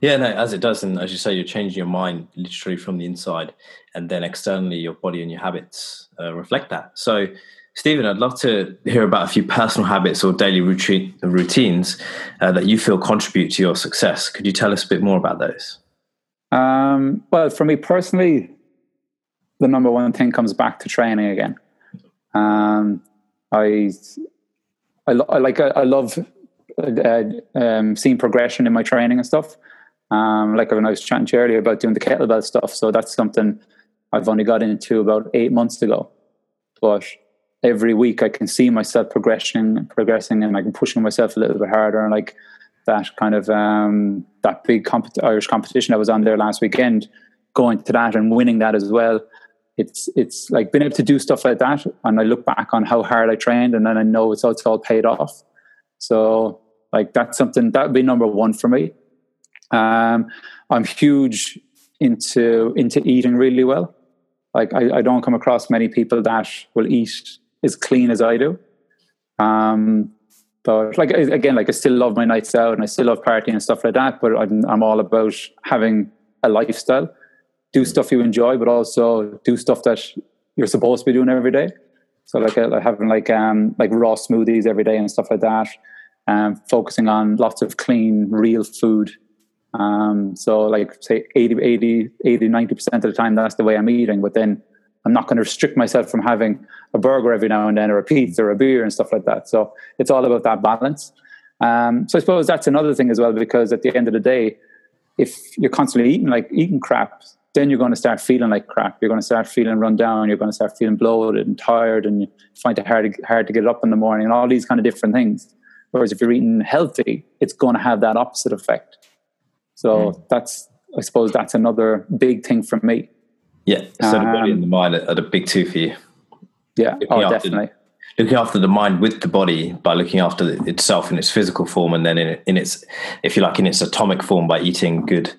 Yeah, 0.00 0.16
no, 0.16 0.26
as 0.26 0.52
it 0.52 0.60
does, 0.60 0.82
and 0.82 0.98
as 0.98 1.12
you 1.12 1.18
say, 1.18 1.32
you're 1.32 1.44
changing 1.44 1.76
your 1.76 1.86
mind 1.86 2.28
literally 2.34 2.76
from 2.76 2.98
the 2.98 3.04
inside, 3.04 3.54
and 3.94 4.08
then 4.10 4.24
externally, 4.24 4.76
your 4.76 4.94
body 4.94 5.22
and 5.22 5.30
your 5.30 5.40
habits 5.40 6.08
uh, 6.18 6.32
reflect 6.34 6.70
that. 6.70 6.92
So, 6.98 7.26
Stephen, 7.74 8.06
I'd 8.06 8.16
love 8.16 8.38
to 8.40 8.76
hear 8.84 9.04
about 9.04 9.24
a 9.24 9.28
few 9.28 9.44
personal 9.44 9.86
habits 9.86 10.24
or 10.24 10.32
daily 10.32 10.60
routine, 10.60 11.14
routines 11.22 12.00
uh, 12.40 12.50
that 12.52 12.66
you 12.66 12.78
feel 12.78 12.98
contribute 12.98 13.52
to 13.52 13.62
your 13.62 13.76
success. 13.76 14.28
Could 14.28 14.46
you 14.46 14.52
tell 14.52 14.72
us 14.72 14.84
a 14.84 14.88
bit 14.88 15.02
more 15.02 15.18
about 15.18 15.38
those? 15.38 15.78
Um, 16.50 17.22
well, 17.30 17.48
for 17.50 17.64
me 17.64 17.76
personally, 17.76 18.50
the 19.60 19.68
number 19.68 19.90
one 19.90 20.12
thing 20.12 20.32
comes 20.32 20.52
back 20.52 20.80
to 20.80 20.88
training 20.88 21.26
again. 21.26 21.54
Um, 22.34 23.02
I, 23.52 23.92
I, 25.06 25.12
I, 25.12 25.38
like, 25.38 25.60
I, 25.60 25.68
I 25.68 25.84
love 25.84 26.18
uh, 26.80 27.58
um, 27.58 27.96
seeing 27.96 28.18
progression 28.18 28.66
in 28.66 28.72
my 28.72 28.82
training 28.82 29.18
and 29.18 29.26
stuff. 29.26 29.56
Um, 30.10 30.56
like 30.56 30.70
when 30.72 30.86
I 30.86 30.90
was 30.90 31.00
chatting 31.00 31.26
to 31.26 31.36
you 31.36 31.42
earlier 31.42 31.58
about 31.58 31.80
doing 31.80 31.94
the 31.94 32.00
kettlebell 32.00 32.42
stuff, 32.42 32.74
so 32.74 32.90
that's 32.90 33.14
something 33.14 33.60
I've 34.12 34.28
only 34.28 34.44
got 34.44 34.62
into 34.62 35.00
about 35.00 35.30
eight 35.34 35.52
months 35.52 35.80
ago. 35.82 36.10
But 36.80 37.04
every 37.62 37.94
week 37.94 38.22
I 38.22 38.28
can 38.28 38.46
see 38.46 38.70
myself 38.70 39.10
progressing, 39.10 39.86
progressing, 39.86 40.42
and 40.42 40.52
like 40.52 40.72
pushing 40.74 41.02
myself 41.02 41.36
a 41.36 41.40
little 41.40 41.58
bit 41.58 41.68
harder. 41.68 42.00
And 42.00 42.10
like 42.10 42.34
that 42.86 43.14
kind 43.16 43.34
of 43.34 43.48
um, 43.50 44.26
that 44.42 44.64
big 44.64 44.84
comp- 44.84 45.22
Irish 45.22 45.46
competition 45.46 45.94
I 45.94 45.98
was 45.98 46.08
on 46.08 46.22
there 46.22 46.36
last 46.36 46.60
weekend, 46.60 47.08
going 47.54 47.82
to 47.82 47.92
that 47.92 48.16
and 48.16 48.32
winning 48.32 48.58
that 48.58 48.74
as 48.74 48.90
well. 48.90 49.20
It's 49.76 50.08
it's 50.16 50.50
like 50.50 50.72
being 50.72 50.82
able 50.82 50.96
to 50.96 51.02
do 51.02 51.18
stuff 51.18 51.44
like 51.44 51.58
that, 51.58 51.86
and 52.04 52.20
I 52.20 52.24
look 52.24 52.44
back 52.44 52.68
on 52.72 52.84
how 52.84 53.02
hard 53.02 53.30
I 53.30 53.36
trained, 53.36 53.74
and 53.74 53.86
then 53.86 53.96
I 53.96 54.02
know 54.02 54.32
it's 54.32 54.44
all, 54.44 54.50
it's 54.50 54.66
all 54.66 54.78
paid 54.78 55.04
off. 55.06 55.42
So 55.98 56.59
like 56.92 57.12
that's 57.12 57.38
something 57.38 57.70
that 57.72 57.82
would 57.84 57.92
be 57.92 58.02
number 58.02 58.26
one 58.26 58.52
for 58.52 58.68
me. 58.68 58.92
Um, 59.70 60.26
I'm 60.70 60.84
huge 60.84 61.58
into 62.00 62.72
into 62.76 63.02
eating 63.04 63.36
really 63.36 63.64
well. 63.64 63.94
Like 64.54 64.72
I, 64.74 64.98
I 64.98 65.02
don't 65.02 65.22
come 65.22 65.34
across 65.34 65.70
many 65.70 65.88
people 65.88 66.22
that 66.22 66.48
will 66.74 66.86
eat 66.86 67.38
as 67.62 67.76
clean 67.76 68.10
as 68.10 68.20
I 68.20 68.36
do. 68.36 68.58
Um, 69.38 70.10
but 70.64 70.98
like 70.98 71.10
again, 71.10 71.54
like 71.54 71.68
I 71.68 71.72
still 71.72 71.94
love 71.94 72.16
my 72.16 72.24
nights 72.24 72.54
out 72.54 72.74
and 72.74 72.82
I 72.82 72.86
still 72.86 73.06
love 73.06 73.22
partying 73.22 73.52
and 73.52 73.62
stuff 73.62 73.84
like 73.84 73.94
that. 73.94 74.20
But 74.20 74.36
I'm 74.36 74.64
I'm 74.66 74.82
all 74.82 75.00
about 75.00 75.34
having 75.64 76.10
a 76.42 76.48
lifestyle, 76.48 77.08
do 77.72 77.84
stuff 77.84 78.10
you 78.10 78.20
enjoy, 78.20 78.56
but 78.56 78.68
also 78.68 79.40
do 79.44 79.56
stuff 79.56 79.82
that 79.84 80.00
you're 80.56 80.66
supposed 80.66 81.04
to 81.04 81.10
be 81.10 81.12
doing 81.12 81.28
every 81.28 81.50
day. 81.50 81.68
So 82.24 82.38
like, 82.38 82.54
having 82.54 83.08
like 83.08 83.30
um 83.30 83.74
like 83.78 83.90
raw 83.92 84.14
smoothies 84.14 84.66
every 84.66 84.84
day 84.84 84.96
and 84.96 85.10
stuff 85.10 85.30
like 85.30 85.40
that. 85.40 85.68
Um, 86.30 86.62
focusing 86.70 87.08
on 87.08 87.34
lots 87.36 87.60
of 87.60 87.76
clean, 87.76 88.28
real 88.30 88.62
food. 88.62 89.10
Um, 89.74 90.36
so 90.36 90.60
like 90.60 90.96
say 91.00 91.24
80, 91.34 91.60
80, 91.60 92.10
80, 92.24 92.48
90% 92.48 92.94
of 92.94 93.02
the 93.02 93.12
time, 93.12 93.34
that's 93.34 93.56
the 93.56 93.64
way 93.64 93.76
I'm 93.76 93.90
eating. 93.90 94.20
But 94.20 94.34
then 94.34 94.62
I'm 95.04 95.12
not 95.12 95.26
going 95.26 95.38
to 95.38 95.42
restrict 95.42 95.76
myself 95.76 96.08
from 96.08 96.22
having 96.22 96.64
a 96.94 96.98
burger 96.98 97.32
every 97.32 97.48
now 97.48 97.66
and 97.66 97.76
then 97.76 97.90
or 97.90 97.98
a 97.98 98.04
pizza 98.04 98.44
or 98.44 98.50
a 98.52 98.54
beer 98.56 98.84
and 98.84 98.92
stuff 98.92 99.12
like 99.12 99.24
that. 99.24 99.48
So 99.48 99.72
it's 99.98 100.08
all 100.08 100.24
about 100.24 100.44
that 100.44 100.62
balance. 100.62 101.12
Um, 101.60 102.08
so 102.08 102.16
I 102.16 102.20
suppose 102.20 102.46
that's 102.46 102.68
another 102.68 102.94
thing 102.94 103.10
as 103.10 103.18
well, 103.18 103.32
because 103.32 103.72
at 103.72 103.82
the 103.82 103.96
end 103.96 104.06
of 104.06 104.14
the 104.14 104.20
day, 104.20 104.56
if 105.18 105.36
you're 105.58 105.70
constantly 105.70 106.12
eating 106.12 106.28
like 106.28 106.48
eating 106.52 106.78
crap, 106.78 107.24
then 107.54 107.70
you're 107.70 107.78
going 107.78 107.90
to 107.90 107.96
start 107.96 108.20
feeling 108.20 108.50
like 108.50 108.68
crap. 108.68 108.98
You're 109.00 109.08
going 109.08 109.20
to 109.20 109.26
start 109.26 109.48
feeling 109.48 109.80
run 109.80 109.96
down. 109.96 110.28
You're 110.28 110.38
going 110.38 110.50
to 110.50 110.54
start 110.54 110.78
feeling 110.78 110.94
bloated 110.94 111.48
and 111.48 111.58
tired, 111.58 112.06
and 112.06 112.20
you 112.20 112.28
find 112.62 112.78
it 112.78 112.86
hard 112.86 113.12
to, 113.12 113.22
hard 113.26 113.48
to 113.48 113.52
get 113.52 113.66
up 113.66 113.80
in 113.82 113.90
the 113.90 113.96
morning, 113.96 114.26
and 114.26 114.32
all 114.32 114.46
these 114.46 114.64
kind 114.64 114.78
of 114.78 114.84
different 114.84 115.12
things. 115.12 115.52
Whereas 115.90 116.12
if 116.12 116.20
you're 116.20 116.32
eating 116.32 116.60
healthy, 116.60 117.26
it's 117.40 117.52
going 117.52 117.74
to 117.74 117.80
have 117.80 118.00
that 118.00 118.16
opposite 118.16 118.52
effect. 118.52 118.98
So 119.74 120.12
mm. 120.12 120.28
that's, 120.28 120.68
I 120.96 121.00
suppose, 121.00 121.32
that's 121.32 121.54
another 121.54 122.06
big 122.16 122.46
thing 122.46 122.62
for 122.62 122.78
me. 122.82 123.10
Yeah. 123.66 123.84
So 124.00 124.18
um, 124.18 124.24
the 124.24 124.32
body 124.32 124.52
and 124.52 124.62
the 124.62 124.66
mind 124.66 124.94
are, 124.94 125.14
the 125.14 125.22
big 125.22 125.46
two 125.46 125.66
for 125.66 125.78
you. 125.78 125.96
Yeah. 126.76 126.92
Looking 126.92 127.08
oh, 127.10 127.22
after, 127.22 127.48
definitely. 127.48 127.70
Looking 128.18 128.36
after 128.36 128.58
the 128.58 128.68
mind 128.68 129.00
with 129.00 129.20
the 129.20 129.28
body 129.28 129.72
by 129.72 129.94
looking 129.94 130.20
after 130.20 130.66
itself 130.68 131.10
in 131.10 131.18
its 131.18 131.30
physical 131.30 131.66
form, 131.66 131.94
and 131.94 132.04
then 132.04 132.18
in, 132.18 132.38
in 132.46 132.56
its, 132.56 132.84
if 133.22 133.36
you 133.36 133.42
like, 133.42 133.58
in 133.58 133.66
its 133.66 133.80
atomic 133.80 134.22
form 134.22 134.46
by 134.46 134.60
eating 134.60 135.06
good, 135.06 135.32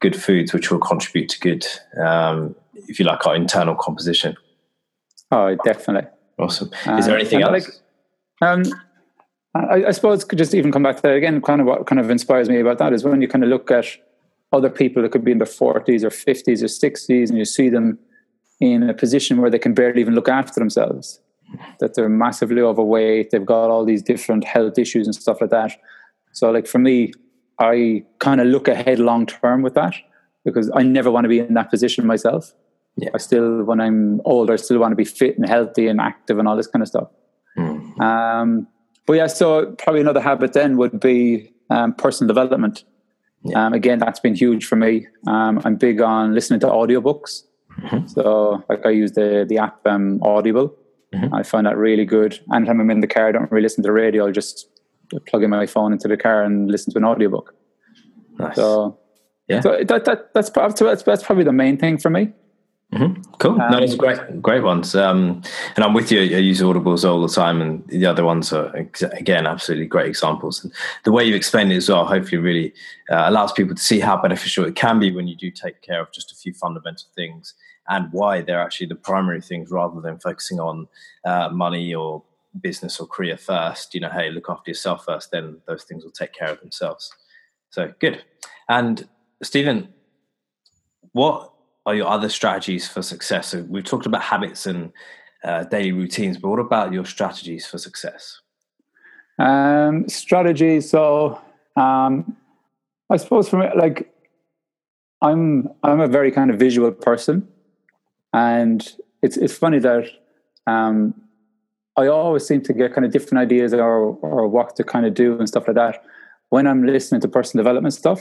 good 0.00 0.14
foods, 0.14 0.52
which 0.52 0.70
will 0.70 0.78
contribute 0.78 1.28
to 1.30 1.40
good, 1.40 1.66
um, 2.02 2.54
if 2.88 2.98
you 2.98 3.04
like, 3.04 3.26
our 3.26 3.34
internal 3.34 3.74
composition. 3.74 4.36
Oh, 5.30 5.56
definitely. 5.64 6.08
Awesome. 6.38 6.68
Is 6.68 7.06
there 7.06 7.14
um, 7.14 7.20
anything 7.20 7.42
else? 7.42 7.52
Like, 7.52 7.66
um, 8.42 8.62
I, 9.54 9.84
I, 9.86 9.90
suppose 9.90 10.24
could 10.24 10.38
just 10.38 10.54
even 10.54 10.70
come 10.70 10.82
back 10.82 10.96
to 10.96 11.02
that 11.02 11.14
again. 11.14 11.40
Kind 11.40 11.60
of 11.60 11.66
what 11.66 11.86
kind 11.86 11.98
of 11.98 12.08
inspires 12.10 12.48
me 12.48 12.60
about 12.60 12.78
that 12.78 12.92
is 12.92 13.02
when 13.02 13.20
you 13.20 13.28
kind 13.28 13.42
of 13.42 13.50
look 13.50 13.70
at 13.70 13.86
other 14.52 14.70
people 14.70 15.02
that 15.02 15.10
could 15.10 15.24
be 15.24 15.32
in 15.32 15.38
their 15.38 15.46
forties 15.46 16.04
or 16.04 16.10
fifties 16.10 16.62
or 16.62 16.68
sixties, 16.68 17.30
and 17.30 17.38
you 17.38 17.44
see 17.44 17.68
them 17.68 17.98
in 18.60 18.88
a 18.88 18.94
position 18.94 19.40
where 19.40 19.50
they 19.50 19.58
can 19.58 19.74
barely 19.74 20.00
even 20.00 20.14
look 20.14 20.28
after 20.28 20.60
themselves. 20.60 21.20
That 21.80 21.94
they're 21.94 22.08
massively 22.08 22.62
overweight. 22.62 23.30
They've 23.30 23.44
got 23.44 23.70
all 23.70 23.84
these 23.84 24.02
different 24.02 24.44
health 24.44 24.78
issues 24.78 25.08
and 25.08 25.14
stuff 25.14 25.40
like 25.40 25.50
that. 25.50 25.76
So, 26.32 26.50
like 26.52 26.68
for 26.68 26.78
me, 26.78 27.12
I 27.58 28.04
kind 28.20 28.40
of 28.40 28.46
look 28.46 28.68
ahead 28.68 29.00
long 29.00 29.26
term 29.26 29.62
with 29.62 29.74
that 29.74 29.94
because 30.44 30.70
I 30.74 30.82
never 30.82 31.10
want 31.10 31.24
to 31.24 31.28
be 31.28 31.40
in 31.40 31.54
that 31.54 31.70
position 31.70 32.06
myself. 32.06 32.54
Yeah. 32.96 33.10
I 33.14 33.18
still, 33.18 33.64
when 33.64 33.80
I'm 33.80 34.20
older, 34.24 34.52
I 34.52 34.56
still 34.56 34.78
want 34.78 34.92
to 34.92 34.96
be 34.96 35.04
fit 35.04 35.36
and 35.36 35.48
healthy 35.48 35.88
and 35.88 36.00
active 36.00 36.38
and 36.38 36.46
all 36.46 36.56
this 36.56 36.66
kind 36.66 36.82
of 36.82 36.88
stuff. 36.88 37.08
Mm. 37.58 38.00
Um, 38.00 38.68
but 39.10 39.16
yeah, 39.16 39.26
so 39.26 39.72
probably 39.72 40.00
another 40.02 40.20
habit 40.20 40.52
then 40.52 40.76
would 40.76 41.00
be 41.00 41.52
um, 41.68 41.94
personal 41.94 42.28
development. 42.28 42.84
Yeah. 43.42 43.66
Um, 43.66 43.72
again, 43.72 43.98
that's 43.98 44.20
been 44.20 44.36
huge 44.36 44.64
for 44.64 44.76
me. 44.76 45.08
Um, 45.26 45.60
I'm 45.64 45.74
big 45.74 46.00
on 46.00 46.32
listening 46.32 46.60
to 46.60 46.68
audiobooks. 46.68 47.42
Mm-hmm. 47.82 48.06
So, 48.06 48.62
like, 48.68 48.86
I 48.86 48.90
use 48.90 49.10
the 49.10 49.44
the 49.48 49.58
app 49.58 49.84
um, 49.84 50.20
Audible. 50.22 50.76
Mm-hmm. 51.12 51.34
I 51.34 51.42
find 51.42 51.66
that 51.66 51.76
really 51.76 52.04
good. 52.04 52.38
Anytime 52.54 52.78
I'm 52.78 52.88
in 52.88 53.00
the 53.00 53.08
car, 53.08 53.26
I 53.26 53.32
don't 53.32 53.50
really 53.50 53.64
listen 53.64 53.82
to 53.82 53.88
the 53.88 53.92
radio. 53.92 54.26
I'll 54.26 54.32
just 54.32 54.68
plug 55.26 55.42
in 55.42 55.50
my 55.50 55.66
phone 55.66 55.92
into 55.92 56.06
the 56.06 56.16
car 56.16 56.44
and 56.44 56.70
listen 56.70 56.92
to 56.92 56.98
an 57.00 57.04
audiobook. 57.04 57.52
Nice. 58.38 58.54
So, 58.54 58.96
yeah, 59.48 59.60
so 59.60 59.70
that, 59.88 60.04
that 60.04 60.34
that's, 60.34 60.50
that's 60.50 61.02
that's 61.02 61.24
probably 61.24 61.42
the 61.42 61.52
main 61.52 61.78
thing 61.78 61.98
for 61.98 62.10
me. 62.10 62.32
Mm-hmm. 62.92 63.22
Cool. 63.38 63.60
Um, 63.60 63.70
no, 63.70 63.80
those 63.80 63.94
are 63.94 63.96
great, 63.96 64.42
great 64.42 64.64
ones. 64.64 64.96
Um, 64.96 65.42
and 65.76 65.84
I'm 65.84 65.94
with 65.94 66.10
you. 66.10 66.22
I 66.22 66.40
use 66.40 66.60
audibles 66.60 67.08
all 67.08 67.22
the 67.22 67.32
time, 67.32 67.62
and 67.62 67.86
the 67.86 68.06
other 68.06 68.24
ones 68.24 68.52
are 68.52 68.74
again 68.74 69.46
absolutely 69.46 69.86
great 69.86 70.08
examples. 70.08 70.64
And 70.64 70.72
the 71.04 71.12
way 71.12 71.24
you 71.24 71.36
explain 71.36 71.70
it 71.70 71.76
as 71.76 71.88
well, 71.88 72.04
hopefully, 72.04 72.38
really 72.38 72.74
uh, 73.10 73.28
allows 73.28 73.52
people 73.52 73.76
to 73.76 73.82
see 73.82 74.00
how 74.00 74.20
beneficial 74.20 74.64
it 74.64 74.74
can 74.74 74.98
be 74.98 75.12
when 75.12 75.28
you 75.28 75.36
do 75.36 75.52
take 75.52 75.82
care 75.82 76.00
of 76.00 76.10
just 76.10 76.32
a 76.32 76.34
few 76.34 76.52
fundamental 76.52 77.08
things 77.14 77.54
and 77.88 78.12
why 78.12 78.40
they're 78.40 78.60
actually 78.60 78.86
the 78.86 78.96
primary 78.96 79.40
things 79.40 79.70
rather 79.70 80.00
than 80.00 80.18
focusing 80.18 80.58
on 80.58 80.88
uh, 81.24 81.48
money 81.50 81.94
or 81.94 82.22
business 82.60 82.98
or 82.98 83.06
career 83.06 83.36
first. 83.36 83.94
You 83.94 84.00
know, 84.00 84.10
hey, 84.10 84.30
look 84.30 84.48
after 84.48 84.70
yourself 84.70 85.04
first, 85.04 85.30
then 85.30 85.58
those 85.66 85.84
things 85.84 86.02
will 86.02 86.10
take 86.10 86.32
care 86.32 86.50
of 86.50 86.60
themselves. 86.60 87.12
So 87.70 87.92
good. 88.00 88.24
And 88.68 89.08
Stephen, 89.42 89.88
what 91.12 91.52
are 91.90 91.94
your 91.94 92.06
other 92.06 92.28
strategies 92.28 92.86
for 92.86 93.02
success? 93.02 93.48
So 93.48 93.62
we've 93.68 93.84
talked 93.84 94.06
about 94.06 94.22
habits 94.22 94.64
and 94.66 94.92
uh, 95.42 95.64
daily 95.64 95.90
routines, 95.90 96.38
but 96.38 96.48
what 96.48 96.60
about 96.60 96.92
your 96.92 97.04
strategies 97.04 97.66
for 97.66 97.78
success? 97.78 98.40
Um, 99.40 100.08
strategies. 100.08 100.88
So 100.88 101.40
um, 101.76 102.36
I 103.10 103.16
suppose 103.16 103.52
me, 103.52 103.66
like 103.74 104.14
I'm, 105.20 105.68
I'm 105.82 106.00
a 106.00 106.06
very 106.06 106.30
kind 106.30 106.50
of 106.50 106.60
visual 106.60 106.92
person, 106.92 107.48
and 108.32 108.80
it's 109.22 109.36
it's 109.36 109.56
funny 109.56 109.80
that 109.80 110.08
um, 110.68 111.14
I 111.96 112.06
always 112.06 112.46
seem 112.46 112.60
to 112.62 112.72
get 112.72 112.94
kind 112.94 113.04
of 113.04 113.10
different 113.10 113.42
ideas 113.42 113.74
or 113.74 114.16
or 114.22 114.46
what 114.46 114.76
to 114.76 114.84
kind 114.84 115.06
of 115.06 115.14
do 115.14 115.36
and 115.38 115.48
stuff 115.48 115.66
like 115.66 115.74
that 115.74 116.04
when 116.50 116.68
I'm 116.68 116.86
listening 116.86 117.20
to 117.22 117.28
personal 117.28 117.64
development 117.64 117.94
stuff. 117.94 118.20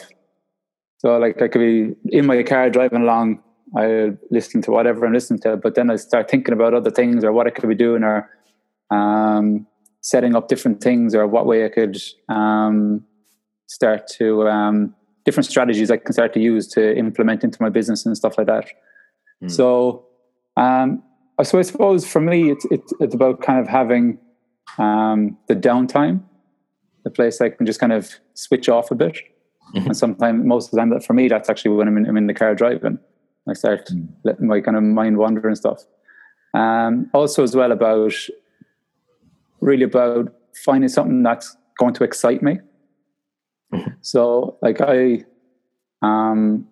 So 0.98 1.18
like 1.20 1.40
I 1.42 1.48
could 1.48 1.60
be 1.60 1.96
in 2.18 2.26
my 2.26 2.42
car 2.42 2.70
driving 2.72 3.04
along 3.04 3.44
I 3.78 4.12
listen 4.32 4.62
to 4.64 4.72
whatever 4.72 5.06
I'm 5.06 5.14
listening 5.14 5.40
to, 5.42 5.58
but 5.58 5.76
then 5.76 5.90
I 5.90 5.96
start 5.98 6.30
thinking 6.30 6.54
about 6.54 6.74
other 6.74 6.92
things 6.92 7.24
or 7.24 7.32
what 7.32 7.48
I 7.48 7.52
could 7.52 7.70
be 7.70 7.76
doing 7.76 8.04
or 8.04 8.30
um, 8.90 9.68
setting 10.02 10.36
up 10.36 10.48
different 10.48 10.82
things 10.82 11.14
or 11.14 11.28
what 11.28 11.46
way 11.46 11.66
I 11.66 11.70
could 11.70 11.98
um, 12.30 13.06
start 13.68 14.08
to 14.18 14.48
um, 14.48 14.96
different 15.26 15.46
strategies 15.46 15.92
I 15.92 15.98
can 15.98 16.14
start 16.14 16.34
to 16.34 16.40
use 16.40 16.68
to 16.70 16.98
implement 16.98 17.44
into 17.44 17.62
my 17.62 17.70
business 17.70 18.06
and 18.06 18.18
stuff 18.18 18.38
like 18.38 18.48
that. 18.48 18.68
Mm. 19.44 19.52
So, 19.52 20.06
um, 20.58 21.04
so 21.44 21.60
I 21.60 21.62
suppose 21.62 22.08
for 22.08 22.20
me, 22.20 22.52
it's, 22.52 22.66
it's, 22.72 22.94
it's 23.00 23.14
about 23.14 23.42
kind 23.42 23.60
of 23.60 23.68
having 23.68 24.18
um, 24.78 25.38
the 25.48 25.56
downtime, 25.56 26.24
the 27.04 27.12
place 27.12 27.42
I 27.42 27.50
can 27.50 27.66
just 27.66 27.80
kind 27.80 27.94
of 27.94 28.16
switch 28.34 28.68
off 28.68 28.92
a 28.92 28.96
bit. 28.96 29.18
Mm-hmm. 29.76 29.88
And 29.88 29.98
sometimes, 29.98 30.46
most 30.46 30.66
of 30.66 30.72
the 30.72 30.78
time, 30.78 30.90
that 30.90 31.06
for 31.06 31.14
me, 31.14 31.28
that's 31.28 31.48
actually 31.48 31.76
when 31.76 31.88
I'm 31.88 31.98
in, 31.98 32.08
I'm 32.08 32.18
in 32.18 32.28
the 32.28 32.34
car 32.34 32.56
driving. 32.56 32.98
I 33.50 33.54
start 33.54 33.88
mm. 33.88 34.08
letting 34.24 34.48
my 34.48 34.62
kind 34.62 34.78
of 34.78 34.84
mind 34.84 35.18
wander 35.18 35.48
and 35.48 35.58
stuff. 35.58 35.84
Um, 36.54 37.10
also, 37.14 37.44
as 37.44 37.56
well, 37.56 37.72
about 37.72 38.14
really 39.62 39.84
about 39.84 40.34
finding 40.64 40.90
something 40.90 41.24
that's 41.24 41.56
going 41.78 41.94
to 41.94 42.04
excite 42.04 42.42
me. 42.42 42.60
Mm-hmm. 43.74 43.92
So, 44.02 44.58
like 44.62 44.82
I, 44.82 45.24
um, 46.02 46.68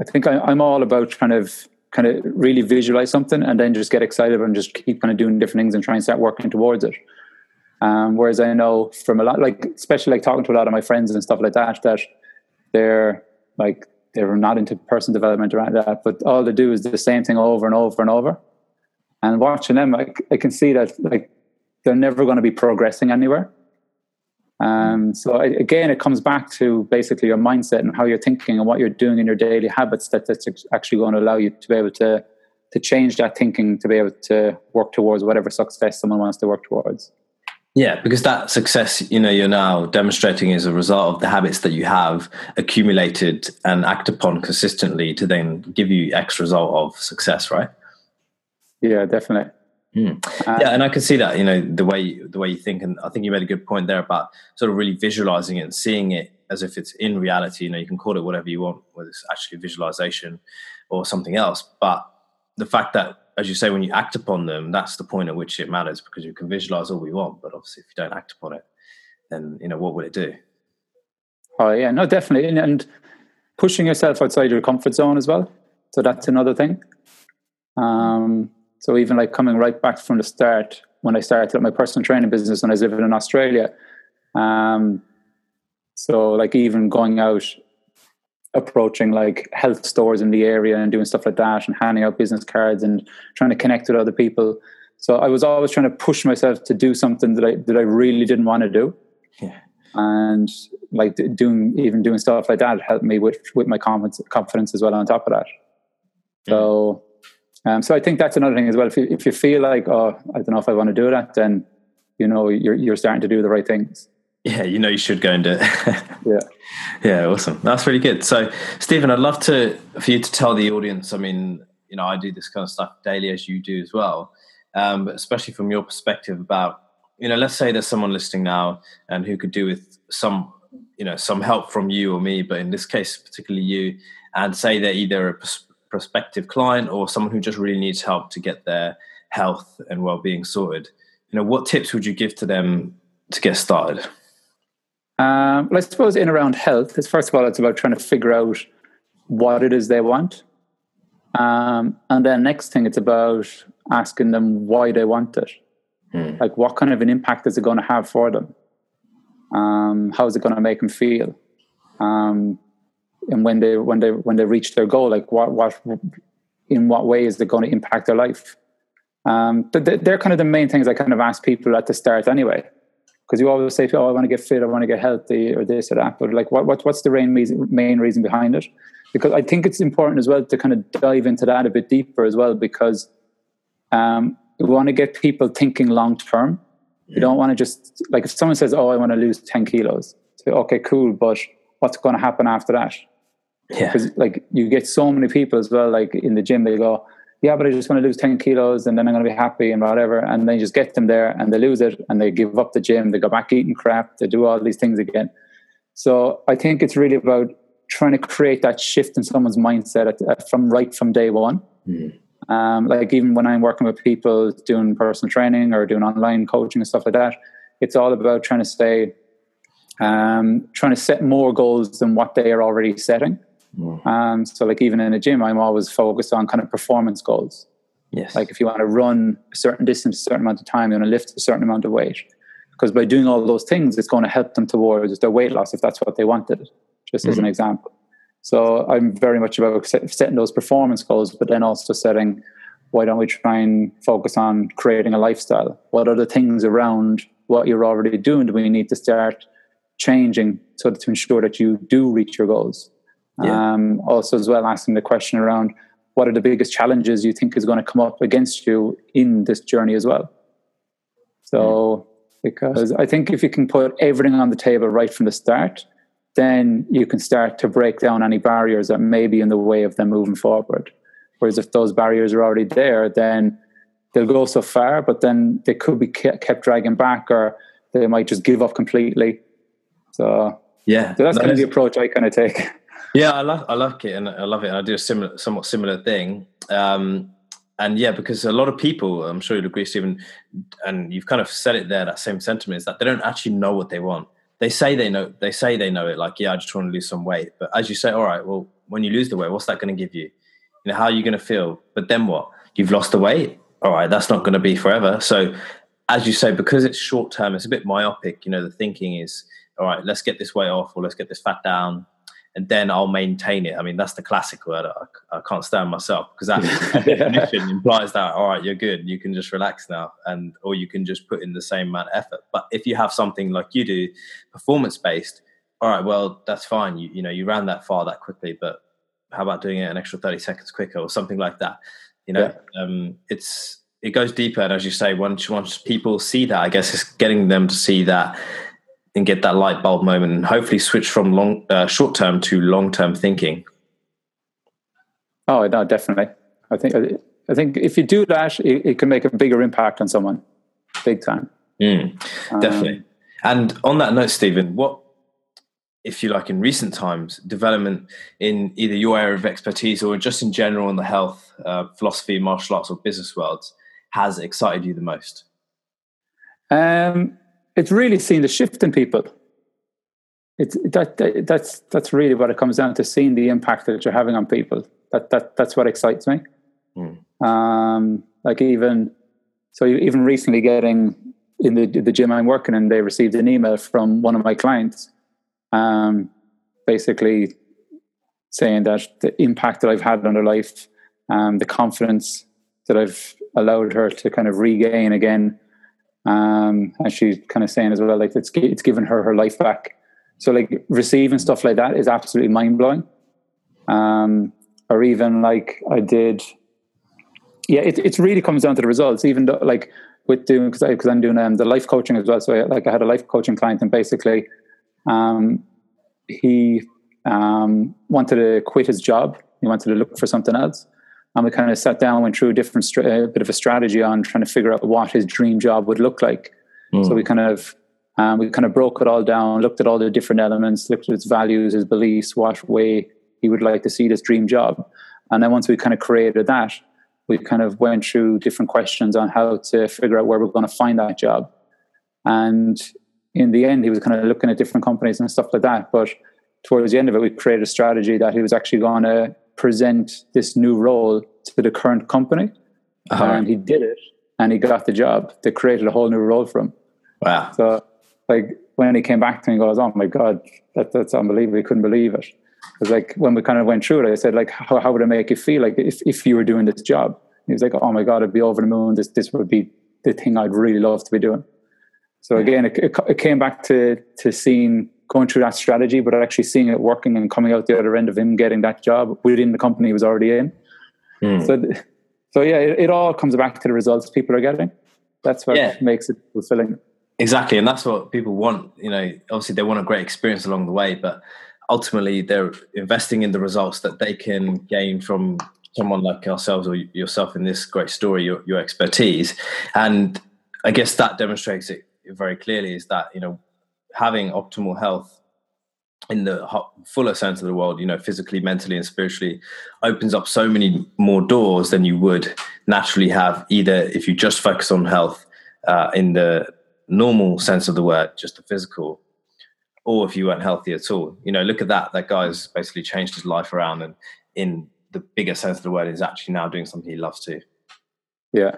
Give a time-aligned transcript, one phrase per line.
[0.00, 1.50] I think I, I'm all about trying to
[1.92, 5.16] kind of really visualize something and then just get excited and just keep kind of
[5.16, 6.94] doing different things and try and start working towards it.
[7.80, 10.72] Um, whereas I know from a lot, like especially like talking to a lot of
[10.72, 12.00] my friends and stuff like that, that
[12.72, 13.22] they're
[13.58, 16.96] like they were not into personal development around that, but all they do is the
[16.96, 18.38] same thing over and over and over.
[19.22, 21.30] And watching them, I, I can see that like
[21.84, 23.50] they're never going to be progressing anywhere.
[24.60, 28.58] Um, so I, again, it comes back to basically your mindset and how you're thinking
[28.58, 31.50] and what you're doing in your daily habits that that's actually going to allow you
[31.50, 32.24] to be able to
[32.72, 36.46] to change that thinking to be able to work towards whatever success someone wants to
[36.48, 37.12] work towards.
[37.76, 41.60] Yeah, because that success, you know, you're now demonstrating is a result of the habits
[41.60, 46.96] that you have accumulated and act upon consistently to then give you X result of
[46.96, 47.68] success, right?
[48.80, 49.50] Yeah, definitely.
[49.96, 50.24] Mm.
[50.46, 52.98] Yeah, and I can see that, you know, the way the way you think, and
[53.02, 55.74] I think you made a good point there about sort of really visualizing it and
[55.74, 57.64] seeing it as if it's in reality.
[57.64, 60.40] You know, you can call it whatever you want, whether it's actually visualization
[60.90, 61.64] or something else.
[61.80, 62.04] But
[62.56, 65.36] the fact that, as you say, when you act upon them, that's the point at
[65.36, 68.16] which it matters because you can visualize all we want, but obviously, if you don't
[68.16, 68.64] act upon it,
[69.30, 70.34] then you know what will it do?
[71.58, 72.86] Oh yeah, no, definitely, and,
[73.56, 75.50] pushing yourself outside your comfort zone as well.
[75.92, 76.82] So that's another thing.
[77.76, 82.04] Um, so even like coming right back from the start, when I started my personal
[82.04, 83.72] training business when I was living in Australia,
[84.34, 85.02] um,
[85.94, 87.44] so like even going out,
[88.54, 92.18] approaching like health stores in the area and doing stuff like that, and handing out
[92.18, 94.58] business cards and trying to connect with other people.
[94.98, 97.80] So I was always trying to push myself to do something that I that I
[97.80, 98.94] really didn't want to do.
[99.40, 99.58] Yeah.
[99.94, 100.48] And
[100.92, 104.82] like doing even doing stuff like that helped me with with my confidence confidence as
[104.82, 104.94] well.
[104.94, 105.46] On top of that,
[106.48, 107.02] so
[107.66, 108.86] um, so I think that's another thing as well.
[108.86, 111.10] If you, if you feel like, oh, I don't know if I want to do
[111.10, 111.64] that, then
[112.18, 114.08] you know you're you're starting to do the right things.
[114.44, 115.60] Yeah, you know you should go and do it.
[116.26, 116.40] yeah,
[117.02, 117.58] yeah, awesome.
[117.62, 118.22] That's really good.
[118.22, 121.12] So, Stephen, I'd love to for you to tell the audience.
[121.12, 123.92] I mean, you know, I do this kind of stuff daily as you do as
[123.92, 124.32] well,
[124.74, 126.82] um, but especially from your perspective about,
[127.18, 130.52] you know, let's say there's someone listening now and who could do with some,
[130.98, 133.96] you know, some help from you or me, but in this case, particularly you,
[134.34, 135.46] and say they're either a
[135.88, 138.98] prospective client or someone who just really needs help to get their
[139.30, 140.88] health and well-being sorted
[141.34, 142.94] you know what tips would you give to them
[143.32, 144.06] to get started
[145.18, 148.00] um, well, I suppose in around health, it's first of all, it's about trying to
[148.00, 148.64] figure out
[149.28, 150.42] what it is they want.
[151.38, 155.50] Um, and then next thing, it's about asking them why they want it.
[156.12, 156.36] Hmm.
[156.40, 158.54] Like, what kind of an impact is it going to have for them?
[159.52, 161.38] Um, how is it going to make them feel?
[162.00, 162.58] Um,
[163.28, 165.80] and when they when they when they reach their goal, like what what
[166.68, 168.56] in what way is it going to impact their life?
[169.24, 172.28] Um, they're kind of the main things I kind of ask people at the start
[172.28, 172.64] anyway,
[173.26, 175.54] because you always say, "Oh, I want to get fit, I want to get healthy,
[175.54, 178.54] or this or that." But like, what, what what's the main reason, main reason behind
[178.54, 178.66] it?
[179.12, 181.88] Because I think it's important as well to kind of dive into that a bit
[181.88, 183.08] deeper as well, because
[183.92, 186.60] um, we want to get people thinking long term.
[187.06, 189.64] You don't want to just like if someone says, "Oh, I want to lose ten
[189.64, 191.38] kilos," say, "Okay, cool," but
[191.78, 192.94] what's going to happen after that?
[193.70, 193.86] Yeah.
[193.86, 197.06] Because like you get so many people as well, like in the gym, they go,
[197.44, 199.36] yeah, but I just want to lose 10 kilos and then I'm going to be
[199.36, 200.18] happy and whatever.
[200.18, 202.72] And then you just get them there and they lose it and they give up
[202.72, 203.10] the gym.
[203.10, 204.16] They go back eating crap.
[204.16, 205.28] They do all these things again.
[205.92, 207.50] So I think it's really about
[207.88, 211.60] trying to create that shift in someone's mindset at, at, from right from day one.
[211.86, 212.18] Mm.
[212.48, 216.80] Um, like even when I'm working with people doing personal training or doing online coaching
[216.80, 217.36] and stuff like that,
[217.82, 219.12] it's all about trying to stay,
[220.00, 223.38] um, trying to set more goals than what they are already setting.
[223.78, 224.06] Mm.
[224.06, 227.66] Um, so like even in a gym, I'm always focused on kind of performance goals.
[228.10, 228.34] Yes.
[228.34, 230.98] Like if you want to run a certain distance, a certain amount of time, you
[230.98, 232.18] want to lift a certain amount of weight.
[232.70, 235.74] Because by doing all those things, it's going to help them towards their weight loss
[235.74, 236.68] if that's what they wanted,
[237.10, 237.30] just mm.
[237.30, 237.48] as an mm.
[237.48, 237.92] example.
[238.42, 242.42] So I'm very much about setting those performance goals, but then also setting
[242.90, 245.80] why don't we try and focus on creating a lifestyle?
[245.90, 249.46] What are the things around what you're already doing do we need to start
[249.98, 252.90] changing so to ensure that you do reach your goals?
[253.42, 253.72] Yeah.
[253.72, 255.72] Um, also, as well, asking the question around
[256.14, 259.44] what are the biggest challenges you think is going to come up against you in
[259.44, 260.30] this journey as well.
[261.42, 262.06] So,
[262.42, 265.84] because I think if you can put everything on the table right from the start,
[266.36, 269.82] then you can start to break down any barriers that may be in the way
[269.82, 270.90] of them moving forward.
[271.38, 273.58] Whereas if those barriers are already there, then
[274.12, 277.56] they'll go so far, but then they could be kept dragging back, or
[277.92, 279.40] they might just give up completely.
[280.12, 282.70] So yeah, so that's kind of the approach I kind of take.
[283.14, 284.68] Yeah, I love I love it and I love it.
[284.68, 286.46] And I do a similar, somewhat similar thing.
[286.68, 287.30] Um,
[287.78, 290.18] and yeah, because a lot of people, I'm sure you'll agree, Stephen,
[290.84, 292.04] and you've kind of said it there.
[292.04, 294.28] That same sentiment is that they don't actually know what they want.
[294.58, 295.32] They say they know.
[295.40, 296.18] They say they know it.
[296.18, 297.50] Like, yeah, I just want to lose some weight.
[297.58, 299.94] But as you say, all right, well, when you lose the weight, what's that going
[299.94, 300.30] to give you?
[300.84, 301.80] You know, how are you going to feel?
[301.94, 302.50] But then what?
[302.74, 303.58] You've lost the weight.
[303.82, 305.20] All right, that's not going to be forever.
[305.20, 305.54] So,
[306.08, 308.44] as you say, because it's short term, it's a bit myopic.
[308.44, 309.44] You know, the thinking is,
[309.78, 312.06] all right, let's get this weight off, or let's get this fat down
[312.56, 313.74] and then I'll maintain it.
[313.76, 314.86] I mean, that's the classic word.
[314.86, 316.62] I, I can't stand myself because that
[317.04, 319.08] definition implies that all right, you're good.
[319.08, 322.08] You can just relax now, and or you can just put in the same amount
[322.08, 322.40] of effort.
[322.52, 324.08] But if you have something like you do,
[324.52, 325.42] performance based,
[325.80, 326.96] all right, well, that's fine.
[326.96, 328.80] You you know you ran that far that quickly, but
[329.32, 331.78] how about doing it an extra thirty seconds quicker or something like that?
[332.26, 332.82] You know, yeah.
[332.82, 336.68] um, it's it goes deeper, and as you say, once once people see that, I
[336.68, 338.38] guess it's getting them to see that
[339.14, 342.60] and get that light bulb moment, and hopefully switch from long uh, short term to
[342.60, 343.64] long term thinking.
[345.46, 346.28] Oh no, definitely.
[346.70, 346.94] I think
[347.48, 350.42] I think if you do that, it, it can make a bigger impact on someone,
[351.04, 351.50] big time.
[351.80, 352.18] Mm,
[352.60, 352.98] definitely.
[352.98, 353.04] Um,
[353.44, 355.00] and on that note, Stephen, what
[356.04, 358.06] if you like, in recent times, development
[358.38, 362.38] in either your area of expertise or just in general in the health, uh, philosophy,
[362.38, 363.74] martial arts, or business worlds
[364.10, 365.44] has excited you the most?
[366.70, 367.38] Um,
[367.76, 369.24] it's really seen the shift in people.
[370.58, 374.04] It's that, that, that's that's really what it comes down to: seeing the impact that
[374.04, 374.86] you're having on people.
[375.12, 376.40] That that that's what excites me.
[376.96, 377.18] Mm.
[377.44, 379.10] Um, like even
[379.72, 381.16] so, even recently, getting
[381.58, 384.54] in the the gym I'm working in, they received an email from one of my
[384.54, 385.10] clients
[385.74, 386.30] um,
[386.86, 387.54] basically
[388.50, 390.86] saying that the impact that I've had on her life,
[391.28, 392.46] um, the confidence
[392.86, 395.58] that I've allowed her to kind of regain again.
[396.26, 399.58] Um, and she's kind of saying as well, like it's it's given her her life
[399.58, 399.96] back.
[400.38, 403.04] So like receiving stuff like that is absolutely mind blowing.
[403.88, 404.52] Um,
[404.88, 406.42] or even like I did,
[407.68, 409.24] yeah, it it really comes down to the results.
[409.24, 409.90] Even though like
[410.26, 412.40] with doing because because I'm doing um, the life coaching as well.
[412.40, 414.46] So I, like I had a life coaching client, and basically
[415.06, 415.62] um,
[416.28, 416.82] he
[417.26, 419.36] um, wanted to quit his job.
[419.60, 420.86] He wanted to look for something else.
[421.34, 424.02] And we kind of sat down, went through a different, a bit of a strategy
[424.02, 426.52] on trying to figure out what his dream job would look like.
[426.92, 427.06] Mm.
[427.06, 427.74] So we kind of,
[428.18, 431.08] um, we kind of broke it all down, looked at all the different elements, looked
[431.08, 433.08] at his values, his beliefs, what way
[433.40, 434.84] he would like to see this dream job.
[435.30, 436.72] And then once we kind of created that,
[437.26, 440.66] we kind of went through different questions on how to figure out where we're going
[440.66, 441.50] to find that job.
[442.24, 442.80] And
[443.34, 445.90] in the end, he was kind of looking at different companies and stuff like that.
[445.90, 446.10] But
[446.64, 449.34] towards the end of it, we created a strategy that he was actually going to
[449.56, 452.50] present this new role to the current company.
[453.10, 453.24] Uh-huh.
[453.24, 453.98] And he did it
[454.38, 455.32] and he got the job.
[455.42, 456.72] They created a whole new role for him.
[457.20, 457.52] Wow.
[457.52, 457.84] So,
[458.28, 460.40] like, when he came back to me, he goes, Oh my God,
[460.74, 461.58] that, that's unbelievable.
[461.58, 462.26] He couldn't believe it.
[462.78, 465.02] Because, like, when we kind of went through it, I said, like, how, how would
[465.02, 467.18] it make you feel like if, if you were doing this job?
[467.46, 468.94] he was like, Oh my God, I'd be over the moon.
[468.94, 469.70] This, this would be
[470.02, 471.44] the thing I'd really love to be doing.
[472.20, 476.44] So again, it, it, came back to to seeing going through that strategy, but actually
[476.44, 479.52] seeing it working and coming out the other end of him getting that job within
[479.52, 480.52] the company he was already in.
[481.22, 481.46] Mm.
[481.46, 481.82] So,
[482.32, 484.72] so yeah, it, it, all comes back to the results people are getting.
[485.22, 485.76] That's what yeah.
[485.80, 486.78] makes it fulfilling.
[487.20, 488.72] Exactly, and that's what people want.
[488.76, 491.22] You know, obviously they want a great experience along the way, but
[491.70, 495.38] ultimately they're investing in the results that they can gain from
[495.76, 499.34] someone like ourselves or yourself in this great story, your, your expertise,
[499.76, 500.20] and
[500.64, 503.38] I guess that demonstrates it very clearly is that you know
[503.94, 505.20] having optimal health
[506.10, 506.46] in the
[506.84, 509.40] fuller sense of the world, you know, physically, mentally, and spiritually,
[509.82, 512.34] opens up so many more doors than you would
[512.66, 515.24] naturally have either if you just focus on health
[515.66, 516.46] uh, in the
[516.88, 519.00] normal sense of the word, just the physical,
[519.84, 521.16] or if you weren't healthy at all.
[521.24, 521.92] You know, look at that.
[521.92, 523.94] That guy's basically changed his life around, and
[524.34, 527.40] in the bigger sense of the word, is actually now doing something he loves to.
[528.32, 528.56] Yeah.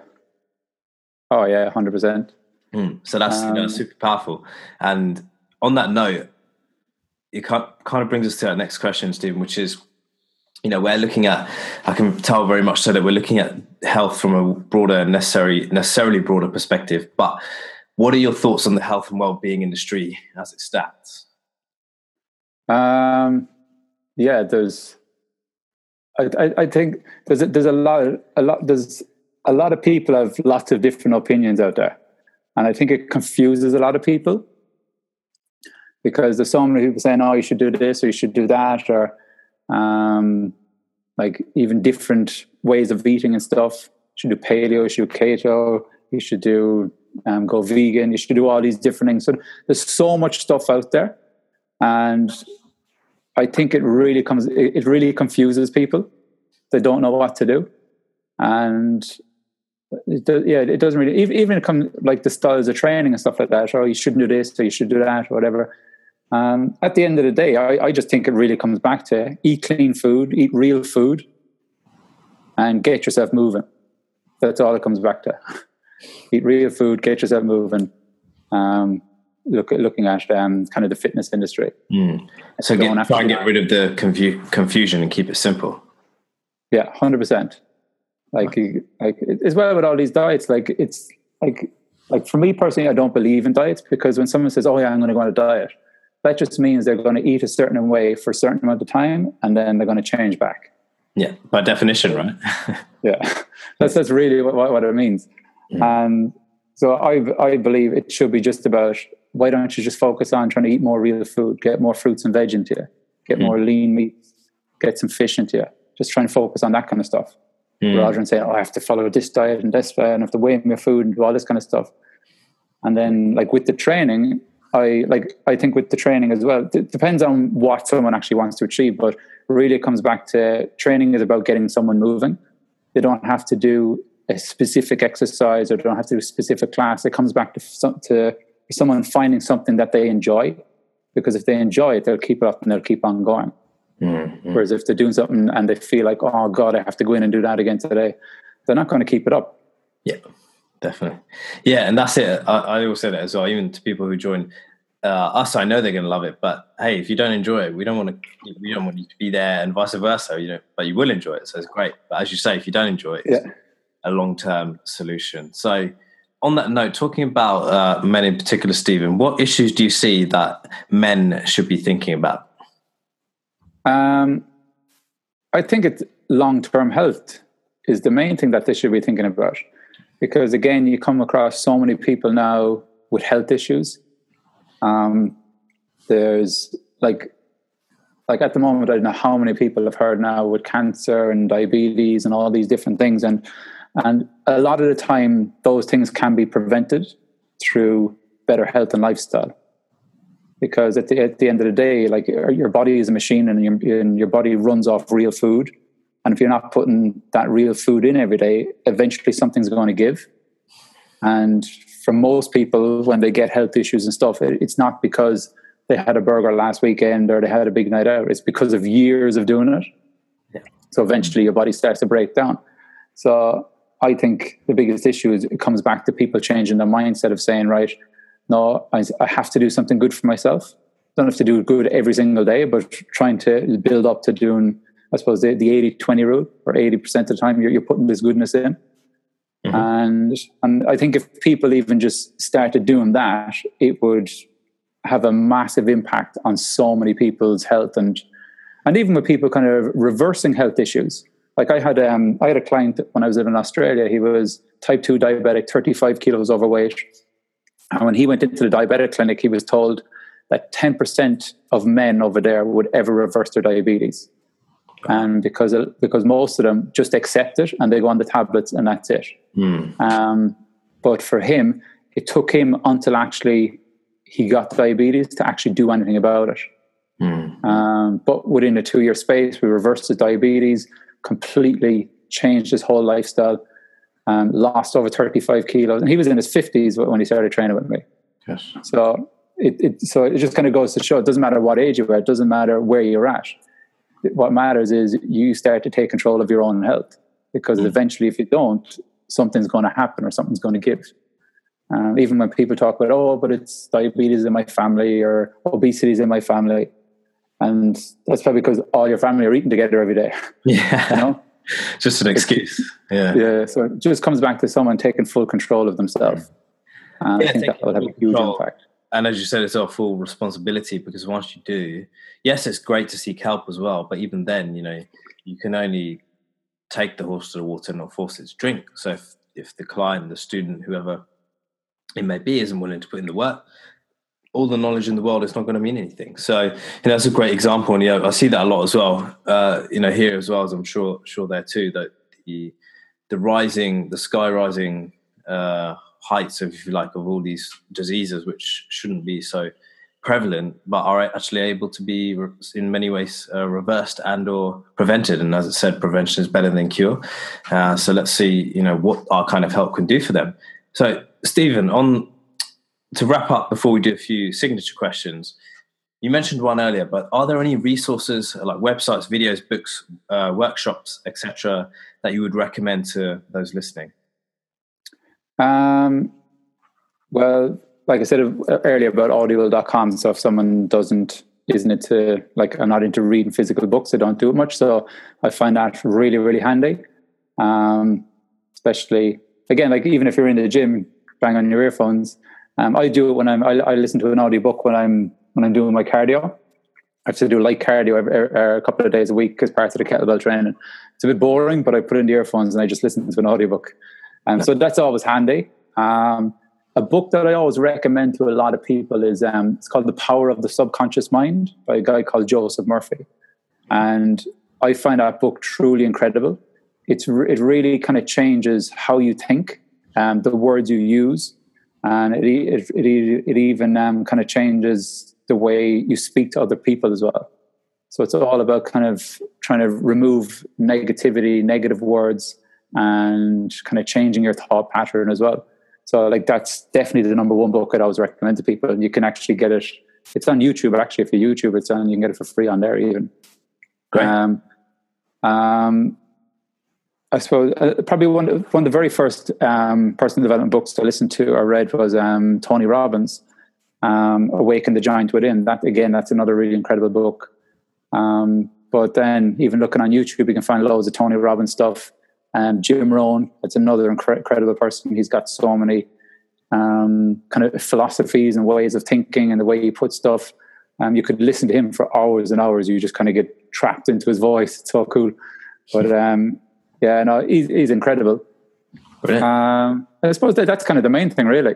[1.30, 2.34] Oh yeah, hundred percent.
[2.76, 3.00] Mm.
[3.04, 4.44] So that's um, you know, um, super powerful.
[4.80, 5.26] And
[5.62, 6.28] on that note,
[7.32, 9.78] it kind of brings us to our next question, Stephen, which is,
[10.62, 11.48] you know, we're looking at.
[11.86, 15.68] I can tell very much so that we're looking at health from a broader, necessary,
[15.68, 17.08] necessarily broader perspective.
[17.16, 17.42] But
[17.96, 21.26] what are your thoughts on the health and well-being industry as it stands?
[22.68, 23.48] Um,
[24.16, 24.96] yeah, there's.
[26.18, 29.02] I, I, I think there's a, there's a lot a lot there's
[29.44, 31.98] a lot of people have lots of different opinions out there.
[32.56, 34.44] And I think it confuses a lot of people
[36.02, 38.46] because there's so many people saying, oh, you should do this or you should do
[38.46, 39.14] that, or
[39.68, 40.52] um,
[41.18, 43.88] like even different ways of eating and stuff.
[44.14, 46.92] You should do paleo, you should do keto, you should do
[47.26, 49.24] um, go vegan, you should do all these different things.
[49.24, 49.32] So
[49.66, 51.16] there's so much stuff out there.
[51.80, 52.30] And
[53.36, 56.08] I think it really comes, it really confuses people.
[56.72, 57.68] They don't know what to do.
[58.38, 59.04] And
[60.06, 63.20] it does, yeah, it doesn't really even even come like the styles of training and
[63.20, 63.74] stuff like that.
[63.74, 65.76] Or oh, you shouldn't do this, or you should do that, or whatever.
[66.32, 69.04] Um, at the end of the day, I, I just think it really comes back
[69.06, 71.24] to eat clean food, eat real food,
[72.58, 73.62] and get yourself moving.
[74.40, 75.38] That's all it comes back to.
[76.32, 77.90] eat real food, get yourself moving.
[78.50, 79.02] Um,
[79.44, 81.72] look looking at um, kind of the fitness industry.
[81.92, 82.28] Mm.
[82.60, 85.82] So get, try and get rid of the confu- confusion and keep it simple.
[86.72, 87.60] Yeah, hundred percent.
[88.32, 88.58] Like,
[89.00, 91.08] like as well with all these diets, like it's
[91.40, 91.70] like,
[92.08, 94.92] like for me personally, I don't believe in diets because when someone says, "Oh yeah,
[94.92, 95.72] I'm going to go on a diet,"
[96.22, 98.88] that just means they're going to eat a certain way for a certain amount of
[98.88, 100.72] time, and then they're going to change back.
[101.14, 102.34] Yeah, by definition, right?
[103.02, 103.42] yeah,
[103.78, 105.28] that's that's really what, what it means.
[105.72, 105.82] Mm.
[105.82, 106.32] And
[106.74, 108.98] so I I believe it should be just about
[109.32, 112.24] why don't you just focus on trying to eat more real food, get more fruits
[112.24, 112.86] and veg into you,
[113.26, 113.46] get mm.
[113.46, 114.16] more lean meat,
[114.80, 115.66] get some fish into you.
[115.96, 117.34] Just try and focus on that kind of stuff
[117.82, 117.98] mm.
[117.98, 120.30] rather than saying, "Oh, I have to follow this diet and this diet and have
[120.32, 121.90] to weigh my food and do all this kind of stuff."
[122.82, 124.40] And then, like with the training,
[124.74, 126.68] I like I think with the training as well.
[126.72, 129.16] It depends on what someone actually wants to achieve, but
[129.48, 132.38] really it comes back to training is about getting someone moving.
[132.94, 136.72] They don't have to do a specific exercise or don't have to do a specific
[136.72, 137.04] class.
[137.04, 137.60] It comes back to
[138.08, 138.36] to
[138.72, 140.56] someone finding something that they enjoy,
[141.14, 143.52] because if they enjoy it, they'll keep it up and they'll keep on going.
[144.00, 144.52] Mm-hmm.
[144.52, 147.14] Whereas if they're doing something and they feel like, oh God, I have to go
[147.14, 148.14] in and do that again today,
[148.66, 149.60] they're not going to keep it up.
[150.04, 150.16] Yeah,
[150.80, 151.18] definitely.
[151.64, 152.42] Yeah, and that's it.
[152.46, 154.52] I, I always say that as well, even to people who join
[155.02, 155.56] uh, us.
[155.56, 157.84] I know they're going to love it, but hey, if you don't enjoy it, we
[157.84, 158.54] don't want to.
[158.60, 160.40] We don't want you to be there, and vice versa.
[160.40, 161.94] You know, but you will enjoy it, so it's great.
[162.10, 163.50] But as you say, if you don't enjoy it, yeah.
[164.04, 165.52] a long term solution.
[165.52, 165.90] So
[166.42, 170.24] on that note, talking about uh, men in particular, Stephen, what issues do you see
[170.24, 172.45] that men should be thinking about?
[173.86, 174.44] Um,
[175.52, 177.38] I think it's long term health
[177.88, 179.56] is the main thing that they should be thinking about.
[180.20, 183.98] Because again, you come across so many people now with health issues.
[184.82, 185.36] Um,
[186.08, 187.32] there's like,
[188.28, 191.30] like at the moment, I don't know how many people have heard now with cancer
[191.30, 193.22] and diabetes and all these different things.
[193.22, 193.46] And,
[194.04, 197.06] and a lot of the time, those things can be prevented
[197.62, 199.56] through better health and lifestyle
[200.60, 203.12] because at the, at the end of the day, like uh, your body is a
[203.12, 205.70] machine and your, and your body runs off real food.
[206.24, 209.92] And if you're not putting that real food in every day, eventually something's going to
[209.92, 210.26] give.
[211.22, 211.64] And
[212.04, 215.52] for most people, when they get health issues and stuff, it, it's not because
[215.88, 218.30] they had a burger last weekend or they had a big night out.
[218.30, 219.84] It's because of years of doing it.
[220.54, 220.62] Yeah.
[220.90, 222.58] So eventually your body starts to break down.
[223.14, 223.68] So
[224.02, 227.40] I think the biggest issue is it comes back to people changing their mindset of
[227.40, 227.92] saying, right,
[228.48, 230.74] no, I, I have to do something good for myself.
[231.16, 234.78] Don't have to do good every single day, but trying to build up to doing,
[235.12, 238.06] I suppose, the, the 80 20 rule, or 80% of the time you're, you're putting
[238.06, 238.76] this goodness in.
[239.66, 239.74] Mm-hmm.
[239.74, 244.30] And, and I think if people even just started doing that, it would
[245.06, 248.20] have a massive impact on so many people's health and
[248.84, 251.24] and even with people kind of reversing health issues.
[251.56, 254.20] Like I had um I had a client when I was living in Australia, he
[254.20, 257.00] was type 2 diabetic, 35 kilos overweight
[257.92, 260.02] and when he went into the diabetic clinic, he was told
[260.50, 264.28] that 10% of men over there would ever reverse their diabetes.
[265.08, 268.72] And because, because most of them just accept it and they go on the tablets
[268.72, 269.26] and that's it.
[269.56, 270.00] Mm.
[270.00, 270.56] Um,
[271.02, 271.80] but for him,
[272.16, 273.78] it took him until actually
[274.24, 276.58] he got diabetes to actually do anything about it.
[277.22, 277.64] Mm.
[277.64, 280.88] Um, but within a two year space, we reversed his diabetes,
[281.22, 283.64] completely changed his whole lifestyle
[284.26, 286.02] um, lost over 35 kilos.
[286.02, 287.98] And he was in his 50s when he started training with me.
[288.48, 288.74] Yes.
[288.82, 291.78] So it, it, so it just kind of goes to show it doesn't matter what
[291.78, 293.46] age you are, it doesn't matter where you're at.
[294.32, 297.16] What matters is you start to take control of your own health
[297.52, 297.86] because mm.
[297.86, 301.04] eventually, if you don't, something's going to happen or something's going to give.
[301.94, 306.12] Um, even when people talk about, oh, but it's diabetes in my family or obesity
[306.12, 306.88] is in my family.
[307.60, 310.32] And that's probably because all your family are eating together every day.
[310.64, 311.10] Yeah.
[311.10, 311.42] You know?
[311.98, 312.80] just an excuse.
[313.10, 313.34] Yeah.
[313.34, 313.66] Yeah.
[313.66, 316.50] So it just comes back to someone taking full control of themselves.
[317.20, 318.56] And yeah, I think that will have a huge control.
[318.56, 318.82] impact.
[319.12, 322.06] And as you said, it's our full responsibility because once you do,
[322.42, 324.04] yes, it's great to seek help as well.
[324.04, 325.00] But even then, you know,
[325.44, 326.22] you can only
[326.90, 328.84] take the horse to the water and not force it to drink.
[328.94, 331.24] So if, if the client, the student, whoever
[332.16, 333.64] it may be, isn't willing to put in the work,
[334.56, 336.36] all the knowledge in the world it's not going to mean anything.
[336.36, 338.94] So, you know, that's a great example, and yeah, I see that a lot as
[338.94, 339.36] well.
[339.46, 342.10] Uh, you know, here as well as I'm sure sure there too that
[342.46, 342.72] the
[343.28, 345.12] the rising, the sky rising
[345.46, 349.70] uh, heights, of, if you like, of all these diseases, which shouldn't be so
[350.22, 352.36] prevalent, but are actually able to be
[352.74, 355.40] in many ways uh, reversed and or prevented.
[355.40, 357.20] And as I said, prevention is better than cure.
[357.70, 360.54] Uh, so let's see, you know, what our kind of help can do for them.
[360.94, 362.28] So, Stephen, on
[363.14, 365.54] to wrap up before we do a few signature questions,
[366.20, 371.20] you mentioned one earlier, but are there any resources like websites, videos, books, uh, workshops,
[371.26, 371.88] etc.,
[372.22, 374.12] that you would recommend to those listening?
[375.58, 376.32] Um,
[377.30, 378.40] well, like I said
[378.84, 383.52] earlier about audible.com, so if someone doesn't isn't it to like I'm not into reading
[383.52, 385.08] physical books, I don't do it much, so
[385.42, 386.98] I find that really really handy.
[387.58, 388.24] Um,
[388.74, 389.40] especially
[389.70, 391.06] again, like even if you're in the gym,
[391.40, 392.38] bang on your earphones,
[392.78, 393.62] um, I do it when I'm.
[393.64, 396.52] I, I listen to an audiobook when I'm when I'm doing my cardio.
[397.26, 399.70] I have to do light cardio every, every, a couple of days a week as
[399.70, 400.76] part of the kettlebell training.
[401.14, 403.40] It's a bit boring, but I put in the earphones and I just listen to
[403.40, 403.94] an audiobook.
[404.46, 405.68] And so that's always handy.
[405.96, 406.54] Um,
[406.94, 410.06] a book that I always recommend to a lot of people is um, it's called
[410.06, 413.26] The Power of the Subconscious Mind by a guy called Joseph Murphy.
[413.90, 414.44] And
[414.80, 416.58] I find that book truly incredible.
[417.08, 419.80] It's it really kind of changes how you think,
[420.16, 421.54] um, the words you use,
[422.04, 426.60] and it it it, it even um, kind of changes the way you speak to
[426.60, 427.50] other people as well.
[428.08, 432.58] So it's all about kind of trying to remove negativity, negative words,
[432.94, 435.66] and kind of changing your thought pattern as well.
[436.04, 438.90] So like that's definitely the number one book I'd always recommend to people.
[438.90, 439.84] And you can actually get it.
[440.34, 441.24] It's on YouTube actually.
[441.24, 442.08] If you YouTube, it's on.
[442.08, 443.30] You can get it for free on there even.
[444.12, 444.24] Great.
[444.24, 444.62] Um,
[445.42, 446.16] um,
[447.36, 450.92] I suppose uh, probably one of, one of the very first um, personal development books
[450.92, 453.42] to listen to or read was um, Tony Robbins,
[454.02, 457.52] um, "Awaken the Giant Within." That again, that's another really incredible book.
[458.14, 462.10] Um, but then, even looking on YouTube, you can find loads of Tony Robbins stuff.
[462.54, 465.14] Um, Jim Rohn, that's another incre- incredible person.
[465.14, 466.06] He's got so many
[466.72, 470.54] um, kind of philosophies and ways of thinking and the way he puts stuff.
[471.00, 472.88] Um, you could listen to him for hours and hours.
[472.88, 474.80] You just kind of get trapped into his voice.
[474.80, 475.32] It's so cool.
[475.92, 476.58] But um,
[477.00, 478.44] yeah, no, he's, he's incredible.
[479.28, 481.74] Um, I suppose that, that's kind of the main thing, really.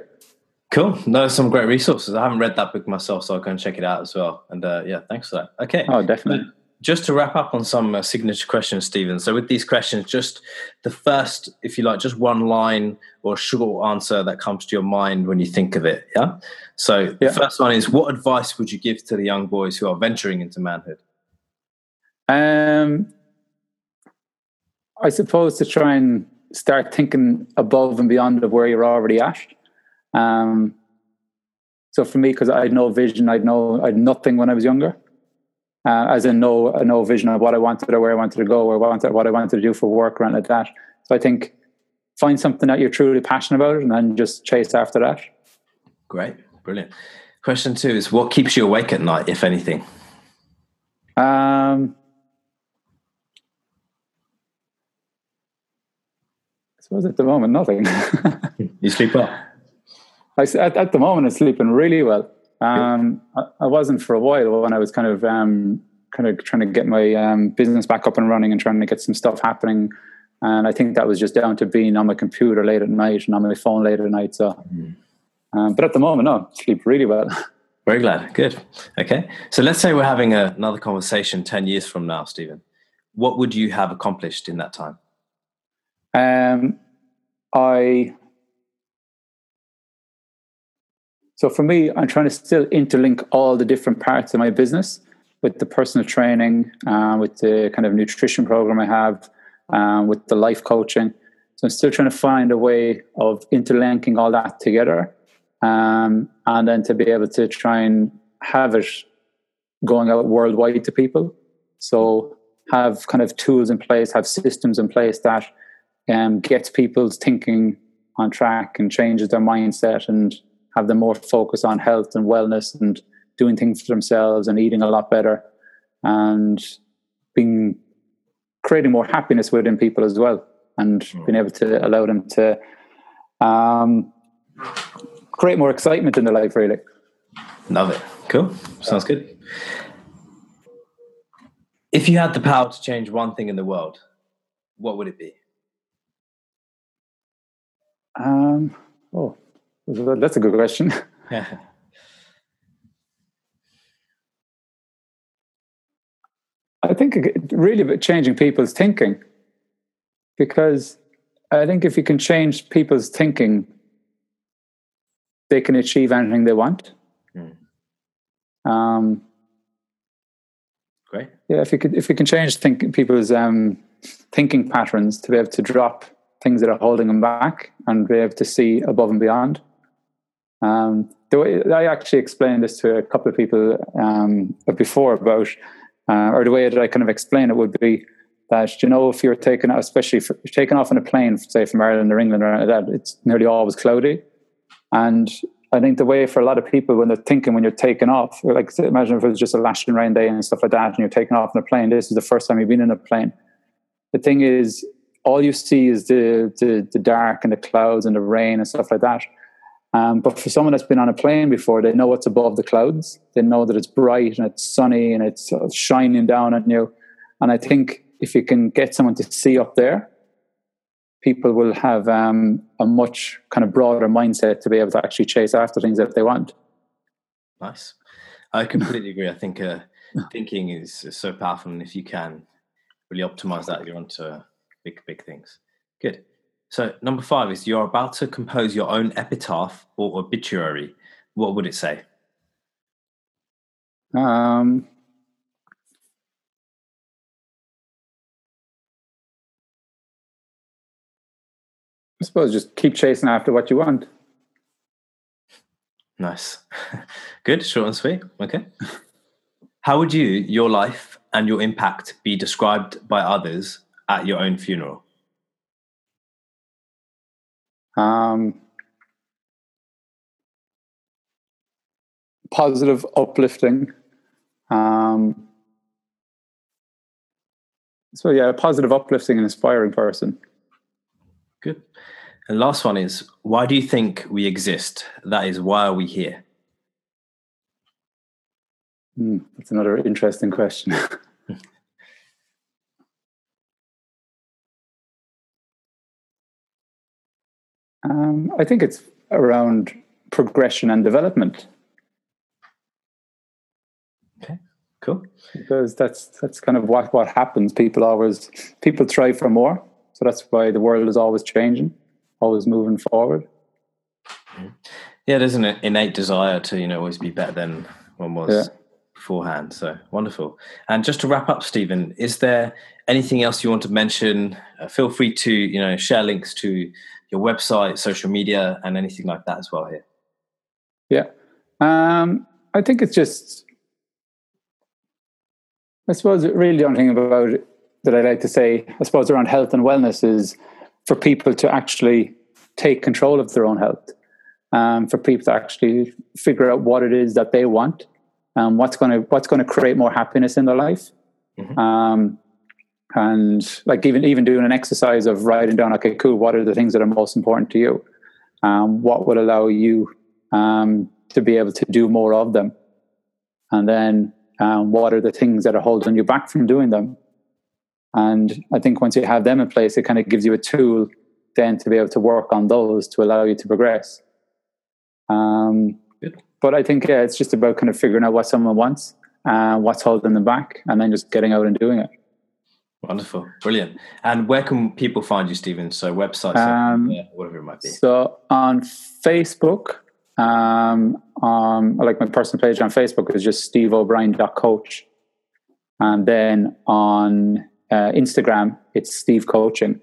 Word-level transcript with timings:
Cool. 0.71 0.99
No, 1.07 1.27
some 1.27 1.51
great 1.51 1.67
resources. 1.67 2.15
I 2.15 2.23
haven't 2.23 2.39
read 2.39 2.55
that 2.57 2.73
book 2.73 2.87
myself, 2.87 3.25
so 3.25 3.35
I'll 3.35 3.41
go 3.41 3.51
and 3.51 3.59
check 3.59 3.77
it 3.77 3.83
out 3.83 4.03
as 4.03 4.15
well. 4.15 4.45
And 4.51 4.65
uh, 4.65 4.85
yeah, 4.87 5.01
thanks 5.09 5.31
for 5.31 5.37
that. 5.37 5.65
Okay. 5.65 5.85
Oh, 5.89 6.03
definitely 6.03 6.47
just 6.83 7.05
to 7.05 7.13
wrap 7.13 7.37
up 7.37 7.53
on 7.53 7.63
some 7.65 7.95
uh, 7.95 8.03
signature 8.03 8.47
questions, 8.47 8.87
Stephen. 8.87 9.19
So, 9.19 9.35
with 9.35 9.49
these 9.49 9.65
questions, 9.65 10.07
just 10.07 10.41
the 10.83 10.91
first, 10.91 11.51
if 11.63 11.77
you 11.77 11.85
like, 11.85 12.01
just 12.01 12.19
one 12.19 12.47
line 12.47 12.97
or 13.23 13.37
short 13.37 13.87
answer 13.87 14.23
that 14.23 14.39
comes 14.39 14.65
to 14.67 14.77
your 14.77 14.83
mind 14.83 15.27
when 15.27 15.39
you 15.39 15.47
think 15.47 15.77
of 15.77 15.85
it. 15.85 16.07
Yeah. 16.17 16.39
So, 16.77 17.17
yeah. 17.21 17.29
the 17.29 17.33
first 17.33 17.61
one 17.61 17.73
is 17.73 17.91
what 17.91 18.13
advice 18.13 18.59
would 18.59 18.73
you 18.73 18.79
give 18.79 19.05
to 19.05 19.17
the 19.17 19.25
young 19.25 19.47
boys 19.47 19.77
who 19.77 19.89
are 19.89 19.97
venturing 19.97 20.41
into 20.41 20.61
manhood? 20.61 20.99
Um, 22.29 23.13
I 25.03 25.09
suppose 25.09 25.59
to 25.59 25.65
try 25.65 25.95
and 25.95 26.27
start 26.53 26.95
thinking 26.95 27.47
above 27.57 28.01
and 28.01 28.09
beyond 28.09 28.43
of 28.45 28.53
where 28.53 28.67
you're 28.67 28.85
already 28.85 29.21
at. 29.21 29.39
Um, 30.15 30.75
so 31.93 32.05
for 32.05 32.19
me, 32.19 32.31
because 32.33 32.51
I 32.51 32.63
had 32.63 32.73
no 32.73 32.91
vision, 32.91 33.29
I'd 33.29 33.45
no, 33.45 33.83
I 33.83 33.87
had 33.87 33.97
nothing 33.97 34.37
when 34.37 34.51
I 34.51 34.55
was 34.55 34.65
younger 34.65 34.97
uh, 35.87 36.07
as 36.11 36.25
in 36.25 36.41
no 36.41 36.71
no 36.85 37.05
vision 37.05 37.29
of 37.29 37.41
what 37.41 37.55
I 37.55 37.59
wanted 37.59 37.93
or 37.93 38.01
where 38.01 38.13
I 38.13 38.15
wanted 38.15 38.39
to 38.39 38.45
go 38.45 38.67
or 38.67 38.79
what 38.79 38.87
I 38.87 38.91
wanted, 38.91 39.13
what 39.13 39.27
I 39.27 39.31
wanted 39.31 39.51
to 39.51 39.61
do 39.61 39.73
for 39.73 39.91
work 39.91 40.21
or 40.21 40.25
anything 40.25 40.43
like 40.43 40.49
that. 40.49 40.69
So 41.05 41.15
I 41.15 41.19
think 41.19 41.55
find 42.19 42.39
something 42.39 42.67
that 42.67 42.79
you're 42.79 42.91
truly 42.91 43.21
passionate 43.21 43.65
about 43.65 43.77
and 43.77 43.91
then 43.91 44.17
just 44.17 44.45
chase 44.45 44.75
after 44.75 45.01
that. 45.01 45.21
Great, 46.09 46.37
brilliant. 46.65 46.93
Question 47.43 47.75
two 47.75 47.91
is 47.91 48.13
what 48.13 48.31
keeps 48.31 48.57
you 48.57 48.67
awake 48.67 48.93
at 48.93 49.01
night, 49.01 49.29
if 49.29 49.43
anything? 49.43 49.85
Um, 51.17 51.97
suppose 56.91 57.05
at 57.05 57.17
the 57.17 57.25
moment, 57.25 57.53
nothing. 57.53 57.87
you 58.81 58.91
sleep 58.91 59.15
well? 59.15 59.29
I, 60.37 60.43
at, 60.43 60.77
at 60.77 60.93
the 60.93 60.99
moment, 60.99 61.27
I'm 61.27 61.31
sleeping 61.31 61.71
really 61.71 62.03
well. 62.03 62.31
Um, 62.61 63.23
I, 63.37 63.43
I, 63.61 63.67
wasn't 63.67 64.03
for 64.03 64.15
a 64.15 64.21
while 64.21 64.61
when 64.61 64.73
I 64.73 64.79
was 64.79 64.91
kind 64.91 65.07
of 65.07 65.25
um, 65.25 65.81
kind 66.11 66.29
of 66.29 66.43
trying 66.45 66.61
to 66.61 66.67
get 66.67 66.87
my 66.87 67.15
um, 67.15 67.51
business 67.51 67.87
back 67.87 68.07
up 68.07 68.19
and 68.19 68.29
running 68.29 68.53
and 68.53 68.61
trying 68.61 68.81
to 68.81 68.87
get 68.87 69.01
some 69.01 69.15
stuff 69.15 69.41
happening. 69.41 69.89
And 70.43 70.67
I 70.67 70.73
think 70.73 70.97
that 70.97 71.07
was 71.07 71.19
just 71.19 71.35
down 71.35 71.57
to 71.59 71.67
being 71.67 71.97
on 71.97 72.07
my 72.07 72.15
computer 72.15 72.65
late 72.65 72.83
at 72.83 72.89
night 72.89 73.27
and 73.27 73.35
on 73.35 73.43
my 73.43 73.55
phone 73.55 73.85
late 73.85 74.01
at 74.01 74.11
night. 74.11 74.35
So, 74.35 74.63
mm. 74.75 75.77
but 75.77 75.85
at 75.85 75.93
the 75.93 76.01
moment, 76.01 76.27
no, 76.27 76.49
sleep 76.53 76.85
really 76.85 77.07
well. 77.07 77.29
Very 77.87 78.01
glad. 78.01 78.35
Good. 78.35 78.61
Okay. 78.99 79.29
So 79.51 79.63
let's 79.63 79.79
say 79.79 79.95
we're 79.95 80.05
having 80.05 80.35
a, 80.35 80.55
another 80.57 80.79
conversation 80.79 81.45
10 81.45 81.67
years 81.67 81.87
from 81.87 82.07
now, 82.07 82.25
Stephen. 82.25 82.61
What 83.15 83.39
would 83.39 83.55
you 83.55 83.71
have 83.73 83.91
accomplished 83.91 84.49
in 84.49 84.59
that 84.59 84.73
time? 84.73 84.99
Um, 86.15 86.79
I 87.55 88.15
So 91.41 91.49
for 91.49 91.63
me, 91.63 91.91
I'm 91.97 92.07
trying 92.07 92.27
to 92.27 92.31
still 92.31 92.67
interlink 92.67 93.27
all 93.31 93.57
the 93.57 93.65
different 93.65 93.99
parts 93.99 94.35
of 94.35 94.39
my 94.41 94.51
business 94.51 95.01
with 95.41 95.59
the 95.59 95.65
personal 95.65 96.07
training, 96.07 96.71
uh, 96.87 97.17
with 97.19 97.37
the 97.37 97.71
kind 97.75 97.87
of 97.87 97.95
nutrition 97.95 98.45
program 98.45 98.79
I 98.79 98.85
have, 98.85 99.31
um, 99.71 100.07
with 100.07 100.27
the 100.27 100.35
life 100.35 100.63
coaching. 100.63 101.15
So 101.57 101.65
I'm 101.65 101.71
still 101.71 101.91
trying 101.91 102.11
to 102.11 102.15
find 102.17 102.53
a 102.53 102.59
way 102.59 103.01
of 103.19 103.47
interlinking 103.51 104.19
all 104.19 104.31
that 104.33 104.61
together, 104.61 105.15
um, 105.63 106.29
and 106.45 106.69
then 106.69 106.83
to 106.83 106.93
be 106.93 107.05
able 107.05 107.29
to 107.29 107.49
try 107.49 107.81
and 107.81 108.13
have 108.43 108.75
it 108.75 108.89
going 109.87 110.11
out 110.11 110.27
worldwide 110.27 110.85
to 110.85 110.93
people. 110.93 111.35
So 111.79 112.37
have 112.71 113.07
kind 113.07 113.23
of 113.23 113.35
tools 113.37 113.71
in 113.71 113.79
place, 113.79 114.13
have 114.13 114.27
systems 114.27 114.79
in 114.79 114.89
place 114.89 115.21
that 115.21 115.47
um, 116.11 116.41
gets 116.41 116.69
people's 116.69 117.17
thinking 117.17 117.77
on 118.17 118.31
track 118.31 118.79
and 118.79 118.91
changes 118.91 119.29
their 119.29 119.41
mindset 119.41 120.09
and 120.09 120.35
have 120.77 120.89
them 120.89 120.99
more 120.99 121.15
focus 121.15 121.65
on 121.65 121.79
health 121.79 122.15
and 122.15 122.27
wellness 122.27 122.79
and 122.81 123.01
doing 123.39 123.57
things 123.57 123.81
for 123.81 123.89
themselves 123.89 124.49
and 124.49 124.59
eating 124.59 124.83
a 124.83 124.89
lot 124.89 125.11
better 125.11 125.43
and 126.03 126.63
being 127.35 127.77
creating 128.63 128.91
more 128.91 129.07
happiness 129.07 129.51
within 129.51 129.77
people 129.77 130.05
as 130.05 130.19
well 130.19 130.45
and 130.79 131.03
mm. 131.03 131.27
being 131.27 131.37
able 131.37 131.51
to 131.51 131.85
allow 131.87 132.05
them 132.07 132.29
to 132.29 132.59
um, 133.41 134.13
create 135.33 135.59
more 135.59 135.71
excitement 135.71 136.19
in 136.19 136.25
their 136.25 136.35
life 136.35 136.55
really. 136.55 136.77
Love 137.71 137.91
it. 137.91 138.03
Cool. 138.29 138.55
Sounds 138.81 139.05
good. 139.05 139.39
If 141.93 142.09
you 142.09 142.19
had 142.19 142.35
the 142.35 142.41
power 142.41 142.71
to 142.71 142.81
change 142.81 143.11
one 143.11 143.35
thing 143.35 143.49
in 143.49 143.57
the 143.57 143.65
world 143.65 143.99
what 144.77 144.97
would 144.97 145.07
it 145.07 145.19
be 145.19 145.35
um 148.19 148.75
oh 149.15 149.37
that's 149.87 150.37
a 150.37 150.41
good 150.41 150.55
question. 150.55 150.93
I 156.83 156.95
think 156.95 157.17
really 157.53 157.83
about 157.83 158.01
changing 158.01 158.37
people's 158.37 158.73
thinking 158.73 159.23
because 160.37 160.99
I 161.51 161.67
think 161.67 161.85
if 161.85 161.97
you 161.97 162.03
can 162.03 162.19
change 162.19 162.69
people's 162.71 163.09
thinking, 163.09 163.67
they 165.51 165.61
can 165.61 165.75
achieve 165.77 166.13
anything 166.13 166.45
they 166.45 166.53
want. 166.53 166.93
Mm. 167.37 167.57
Um, 168.71 169.23
Great. 171.09 171.29
Yeah, 171.49 171.61
if 171.61 171.73
you 171.73 171.79
could, 171.79 171.95
if 171.95 172.09
you 172.09 172.15
can 172.15 172.27
change 172.27 172.57
think 172.57 172.95
people's 172.95 173.33
um, 173.33 173.77
thinking 174.33 174.69
patterns 174.69 175.21
to 175.23 175.33
be 175.33 175.37
able 175.37 175.51
to 175.51 175.63
drop 175.63 176.05
things 176.43 176.61
that 176.61 176.71
are 176.71 176.79
holding 176.79 177.07
them 177.07 177.21
back 177.21 177.73
and 177.87 178.09
be 178.09 178.17
able 178.17 178.35
to 178.35 178.45
see 178.45 178.81
above 178.83 179.11
and 179.11 179.21
beyond, 179.21 179.61
um, 180.63 181.09
the 181.31 181.39
way, 181.39 181.63
I 181.73 181.85
actually 181.87 182.19
explained 182.19 182.63
this 182.63 182.79
to 182.81 182.97
a 182.97 183.03
couple 183.03 183.31
of 183.31 183.37
people 183.37 183.79
um, 184.01 184.55
before 184.77 185.15
about, 185.15 185.49
uh, 186.09 186.31
or 186.33 186.45
the 186.45 186.51
way 186.51 186.69
that 186.69 186.79
I 186.79 186.89
kind 186.89 187.03
of 187.03 187.09
explain 187.09 187.51
it 187.51 187.57
would 187.57 187.79
be 187.81 188.05
that 188.51 188.83
you 188.83 188.89
know 188.89 189.09
if 189.09 189.23
you're 189.23 189.37
taken, 189.37 189.71
especially 189.71 190.19
if 190.19 190.29
you're 190.29 190.39
taken 190.53 190.77
off 190.77 190.91
on 190.91 190.99
a 190.99 191.03
plane, 191.03 191.39
say 191.39 191.65
from 191.65 191.81
Ireland 191.81 192.13
or 192.13 192.19
England 192.19 192.43
or 192.43 192.67
that, 192.67 192.89
it's 192.89 193.17
nearly 193.25 193.47
always 193.47 193.77
cloudy, 193.77 194.21
and 194.93 195.31
I 195.73 195.79
think 195.79 195.99
the 195.99 196.05
way 196.05 196.27
for 196.27 196.41
a 196.41 196.45
lot 196.45 196.59
of 196.59 196.67
people 196.67 196.97
when 196.97 197.09
they're 197.09 197.17
thinking 197.17 197.55
when 197.55 197.63
you're 197.63 197.71
taking 197.71 198.09
off, 198.09 198.41
like 198.43 198.77
imagine 198.79 199.17
if 199.17 199.25
it 199.25 199.29
was 199.29 199.39
just 199.39 199.55
a 199.55 199.59
lashing 199.59 199.95
rain 199.95 200.15
day 200.15 200.27
and 200.29 200.45
stuff 200.45 200.63
like 200.63 200.73
that, 200.73 200.89
and 200.89 200.99
you're 200.99 201.09
taking 201.09 201.37
off 201.37 201.53
on 201.55 201.63
a 201.63 201.65
plane. 201.65 201.91
This 201.91 202.11
is 202.11 202.17
the 202.17 202.21
first 202.21 202.49
time 202.49 202.59
you've 202.59 202.69
been 202.69 202.81
in 202.81 202.91
a 202.91 202.97
plane. 202.97 203.33
The 204.13 204.19
thing 204.19 204.41
is, 204.41 204.85
all 205.25 205.45
you 205.45 205.53
see 205.53 205.89
is 205.89 206.07
the 206.09 206.53
the, 206.61 206.87
the 206.93 206.99
dark 206.99 207.45
and 207.45 207.53
the 207.53 207.57
clouds 207.57 208.07
and 208.07 208.17
the 208.17 208.21
rain 208.21 208.59
and 208.59 208.69
stuff 208.69 208.91
like 208.91 209.01
that 209.01 209.23
Um, 209.93 210.21
but 210.21 210.39
for 210.39 210.51
someone 210.51 210.73
that's 210.73 210.85
been 210.85 211.01
on 211.01 211.09
a 211.09 211.13
plane 211.13 211.51
before, 211.51 211.83
they 211.83 211.93
know 211.93 212.07
what's 212.07 212.27
above 212.27 212.57
the 212.57 212.63
clouds. 212.63 213.19
They 213.35 213.43
know 213.43 213.65
that 213.65 213.77
it's 213.77 213.89
bright 213.89 214.39
and 214.39 214.47
it's 214.47 214.63
sunny 214.65 215.13
and 215.13 215.23
it's 215.23 215.49
sort 215.49 215.63
of 215.63 215.75
shining 215.75 216.27
down 216.27 216.55
on 216.55 216.71
you. 216.71 216.93
And 217.41 217.51
I 217.51 217.59
think 217.59 218.05
if 218.21 218.35
you 218.35 218.45
can 218.45 218.71
get 218.71 218.95
someone 218.95 219.17
to 219.17 219.25
see 219.25 219.59
up 219.59 219.75
there, 219.75 220.09
people 221.23 221.53
will 221.53 221.75
have 221.75 222.09
um, 222.09 222.63
a 222.79 222.87
much 222.87 223.41
kind 223.51 223.65
of 223.65 223.73
broader 223.73 224.09
mindset 224.09 224.61
to 224.61 224.71
be 224.71 224.79
able 224.79 224.93
to 224.93 224.99
actually 224.99 225.25
chase 225.25 225.55
after 225.55 225.81
things 225.81 225.99
that 225.99 226.15
they 226.15 226.23
want. 226.23 226.55
Nice. 227.61 227.95
I 228.53 228.65
completely 228.67 229.11
agree. 229.11 229.29
I 229.29 229.35
think 229.35 229.61
uh, 229.61 229.81
thinking 230.31 230.71
is, 230.71 231.05
is 231.05 231.17
so 231.17 231.33
powerful. 231.33 231.73
And 231.73 231.83
if 231.83 231.97
you 231.97 232.05
can 232.05 232.43
really 233.11 233.29
optimize 233.29 233.67
that, 233.67 233.85
you're 233.87 233.97
onto 233.97 234.41
big, 234.85 235.01
big 235.07 235.25
things. 235.25 235.59
Good. 236.01 236.25
So 236.69 236.95
number 237.03 237.23
five 237.23 237.51
is 237.51 237.67
you're 237.67 237.85
about 237.85 238.13
to 238.15 238.27
compose 238.27 238.75
your 238.75 238.91
own 238.91 239.13
epitaph 239.17 239.87
or 239.97 240.19
obituary. 240.19 240.95
What 241.35 241.55
would 241.55 241.67
it 241.67 241.75
say? 241.75 242.03
Um, 244.15 244.87
I 252.21 252.25
suppose 252.25 252.53
just 252.53 252.77
keep 252.77 252.95
chasing 252.95 253.29
after 253.29 253.53
what 253.53 253.71
you 253.71 253.77
want. 253.77 254.07
Nice. 256.19 256.59
Good, 257.45 257.65
short 257.65 257.87
and 257.87 257.97
sweet. 257.97 258.23
Okay. 258.41 258.67
How 259.81 259.99
would 259.99 260.13
you, 260.13 260.27
your 260.27 260.69
life, 260.69 261.19
and 261.33 261.49
your 261.49 261.63
impact 261.63 262.15
be 262.23 262.37
described 262.37 263.09
by 263.09 263.21
others 263.21 263.79
at 264.11 264.27
your 264.27 264.41
own 264.41 264.59
funeral? 264.59 265.05
Um, 267.97 268.61
positive, 272.51 273.07
uplifting. 273.17 273.93
Um, 274.71 275.49
so 278.15 278.31
yeah, 278.31 278.49
a 278.49 278.53
positive, 278.53 278.93
uplifting, 278.93 279.39
and 279.39 279.45
inspiring 279.45 279.93
person. 279.93 280.39
Good. 281.63 281.83
And 282.49 282.59
last 282.59 282.85
one 282.85 282.97
is 282.97 283.29
why 283.43 283.67
do 283.67 283.77
you 283.77 283.83
think 283.83 284.27
we 284.29 284.47
exist? 284.47 285.05
That 285.25 285.47
is, 285.47 285.61
why 285.61 285.87
are 285.87 285.95
we 285.95 286.07
here? 286.07 286.45
Mm, 289.19 289.45
that's 289.57 289.71
another 289.71 289.99
interesting 289.99 290.51
question. 290.51 290.95
Um, 298.03 298.53
I 298.59 298.65
think 298.65 298.83
it's 298.83 299.03
around 299.31 299.93
progression 300.31 300.91
and 300.91 301.05
development. 301.05 301.67
Okay, 304.43 304.59
cool. 305.01 305.23
Because 305.53 305.95
that's 305.95 306.27
that's 306.41 306.61
kind 306.61 306.79
of 306.79 306.85
what 306.85 307.13
what 307.13 307.29
happens. 307.29 307.73
People 307.73 308.05
always 308.05 308.51
people 308.81 309.07
try 309.07 309.33
for 309.33 309.51
more, 309.51 309.83
so 310.13 310.25
that's 310.25 310.43
why 310.51 310.71
the 310.71 310.81
world 310.81 311.09
is 311.09 311.17
always 311.17 311.43
changing, 311.43 311.95
always 312.41 312.67
moving 312.67 312.99
forward. 312.99 313.47
Yeah, 315.27 315.39
there's 315.39 315.55
an 315.55 315.65
innate 315.65 316.15
desire 316.15 316.61
to 316.61 316.81
you 316.81 316.87
know 316.87 316.99
always 316.99 317.19
be 317.19 317.31
better 317.31 317.53
than 317.53 317.87
one 318.17 318.35
was 318.35 318.69
yeah. 318.69 318.75
beforehand. 319.15 319.73
So 319.73 319.99
wonderful. 320.11 320.59
And 320.89 321.05
just 321.05 321.21
to 321.21 321.29
wrap 321.29 321.49
up, 321.49 321.63
Stephen, 321.63 322.15
is 322.17 322.39
there 322.39 322.75
anything 323.07 323.43
else 323.43 323.63
you 323.63 323.71
want 323.71 323.83
to 323.83 323.93
mention? 323.93 324.57
Uh, 324.81 324.89
feel 324.89 325.11
free 325.11 325.33
to 325.35 325.53
you 325.53 325.81
know 325.81 325.97
share 325.97 326.23
links 326.23 326.55
to 326.55 326.91
your 327.31 327.41
website, 327.41 327.99
social 327.99 328.31
media, 328.31 328.81
and 328.85 328.97
anything 328.97 329.27
like 329.27 329.45
that 329.47 329.59
as 329.59 329.71
well 329.73 329.87
here? 329.87 330.05
Yeah. 331.09 331.27
Um, 331.81 332.47
I 332.75 332.83
think 332.83 333.03
it's 333.03 333.15
just, 333.15 333.65
I 336.09 336.13
suppose, 336.13 336.47
really 336.47 336.79
the 336.79 336.85
only 336.85 336.99
thing 336.99 337.11
about 337.11 337.51
it 337.51 337.67
that 338.05 338.15
I 338.15 338.21
like 338.21 338.41
to 338.41 338.49
say, 338.49 338.85
I 339.01 339.05
suppose, 339.05 339.31
around 339.31 339.47
health 339.47 339.75
and 339.75 339.83
wellness 339.83 340.25
is 340.25 340.57
for 341.07 341.17
people 341.17 341.55
to 341.55 341.73
actually 341.73 342.35
take 342.77 343.03
control 343.03 343.41
of 343.41 343.53
their 343.53 343.67
own 343.67 343.77
health, 343.77 344.11
um, 344.73 345.07
for 345.07 345.19
people 345.19 345.45
to 345.47 345.53
actually 345.53 346.13
figure 346.37 346.71
out 346.71 346.81
what 346.81 347.03
it 347.03 347.13
is 347.13 347.35
that 347.35 347.53
they 347.53 347.67
want, 347.67 348.07
um, 348.57 348.77
what's 348.77 348.97
going 348.97 349.11
to 349.11 349.19
what's 349.29 349.47
going 349.47 349.59
to 349.59 349.65
create 349.65 349.97
more 349.97 350.11
happiness 350.11 350.57
in 350.57 350.65
their 350.65 350.77
life. 350.77 351.11
Mm-hmm. 351.59 351.79
Um, 351.79 352.39
and 353.15 353.83
like 353.87 354.07
even 354.07 354.25
even 354.25 354.45
doing 354.45 354.65
an 354.65 354.73
exercise 354.73 355.27
of 355.27 355.45
writing 355.45 355.77
down 355.77 355.93
okay 355.93 356.15
cool 356.15 356.37
what 356.37 356.55
are 356.55 356.65
the 356.65 356.75
things 356.75 356.93
that 356.93 357.03
are 357.03 357.07
most 357.07 357.37
important 357.37 357.71
to 357.71 357.79
you? 357.79 358.05
Um, 358.63 359.03
what 359.03 359.27
would 359.27 359.39
allow 359.39 359.69
you 359.69 360.15
um, 360.53 361.09
to 361.31 361.41
be 361.41 361.57
able 361.57 361.73
to 361.73 361.87
do 361.91 362.09
more 362.09 362.35
of 362.35 362.53
them? 362.53 362.73
And 363.73 363.89
then 363.89 364.33
um, 364.61 364.93
what 364.93 365.15
are 365.15 365.21
the 365.21 365.33
things 365.33 365.65
that 365.65 365.75
are 365.75 365.81
holding 365.81 366.17
you 366.17 366.25
back 366.25 366.51
from 366.51 366.67
doing 366.67 366.91
them? 366.91 367.17
And 368.13 368.65
i 368.75 368.81
think 368.81 369.01
once 369.01 369.15
you 369.15 369.25
have 369.25 369.45
them 369.45 369.61
in 369.61 369.69
place 369.69 369.97
it 369.97 370.03
kind 370.03 370.19
of 370.19 370.29
gives 370.29 370.45
you 370.45 370.53
a 370.53 370.59
tool 370.59 371.09
then 371.57 371.79
to 371.79 371.91
be 371.91 371.97
able 371.97 372.09
to 372.09 372.21
work 372.21 372.53
on 372.53 372.67
those 372.67 373.07
to 373.09 373.23
allow 373.23 373.45
you 373.45 373.55
to 373.55 373.69
progress. 373.69 374.21
Um, 375.29 375.99
but 376.61 376.75
i 376.75 376.83
think 376.83 377.07
yeah, 377.09 377.23
it's 377.23 377.39
just 377.39 377.55
about 377.55 377.77
kind 377.77 377.89
of 377.89 377.99
figuring 377.99 378.25
out 378.25 378.33
what 378.33 378.47
someone 378.47 378.77
wants 378.77 379.15
uh, 379.49 379.77
what's 379.79 380.03
holding 380.03 380.35
them 380.35 380.45
back 380.45 380.81
and 380.87 381.01
then 381.01 381.11
just 381.11 381.31
getting 381.31 381.53
out 381.53 381.67
and 381.67 381.79
doing 381.79 381.99
it 381.99 382.11
Wonderful, 383.03 383.49
brilliant. 383.63 383.99
And 384.25 384.47
where 384.47 384.63
can 384.63 384.93
people 384.93 385.23
find 385.23 385.49
you, 385.49 385.55
Stephen? 385.55 385.91
So 385.91 386.15
websites, 386.15 386.57
um, 386.57 387.09
whatever 387.33 387.59
it 387.59 387.63
might 387.63 387.81
be. 387.81 387.89
So 387.89 388.39
on 388.51 388.83
Facebook, 388.83 389.97
um, 390.37 391.23
um, 391.43 391.97
like 391.97 392.21
my 392.21 392.27
personal 392.27 392.61
page 392.61 392.81
on 392.81 392.91
Facebook 392.91 393.35
is 393.35 393.43
just 393.43 393.65
Steve 393.65 393.95
O'Brien 393.95 394.35
coach, 394.35 395.07
and 395.99 396.27
then 396.27 396.77
on 396.87 397.65
uh, 397.91 398.13
Instagram 398.13 398.77
it's 398.95 399.15
Steve 399.15 399.47
Coaching. 399.47 400.01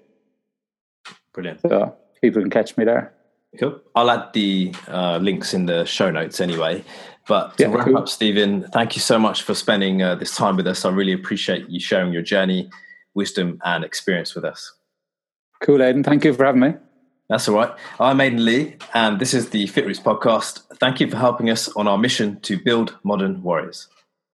Brilliant. 1.32 1.60
So 1.62 1.94
people 2.20 2.42
can 2.42 2.50
catch 2.50 2.76
me 2.76 2.84
there. 2.84 3.14
Cool. 3.58 3.80
I'll 3.94 4.10
add 4.10 4.32
the 4.32 4.74
uh, 4.88 5.18
links 5.18 5.54
in 5.54 5.66
the 5.66 5.84
show 5.84 6.10
notes 6.10 6.40
anyway. 6.40 6.84
But 7.26 7.56
to 7.58 7.64
yeah, 7.64 7.74
wrap 7.74 7.86
cool. 7.86 7.98
up, 7.98 8.08
Stephen, 8.08 8.66
thank 8.72 8.96
you 8.96 9.02
so 9.02 9.18
much 9.18 9.42
for 9.42 9.54
spending 9.54 10.02
uh, 10.02 10.14
this 10.14 10.34
time 10.34 10.56
with 10.56 10.66
us. 10.66 10.84
I 10.84 10.90
really 10.90 11.12
appreciate 11.12 11.68
you 11.68 11.78
sharing 11.78 12.12
your 12.12 12.22
journey 12.22 12.70
wisdom 13.14 13.60
and 13.64 13.84
experience 13.84 14.34
with 14.34 14.44
us. 14.44 14.72
Cool, 15.60 15.82
Aidan. 15.82 16.04
Thank 16.04 16.24
you 16.24 16.32
for 16.34 16.44
having 16.44 16.60
me. 16.60 16.74
That's 17.28 17.48
all 17.48 17.56
right. 17.56 17.72
I'm 18.00 18.20
Aidan 18.20 18.44
Lee, 18.44 18.76
and 18.94 19.20
this 19.20 19.34
is 19.34 19.50
the 19.50 19.64
FitRoots 19.64 20.00
podcast. 20.02 20.62
Thank 20.78 21.00
you 21.00 21.10
for 21.10 21.16
helping 21.16 21.50
us 21.50 21.68
on 21.76 21.86
our 21.86 21.98
mission 21.98 22.40
to 22.40 22.58
build 22.58 22.96
modern 23.02 23.42
warriors. 23.42 23.88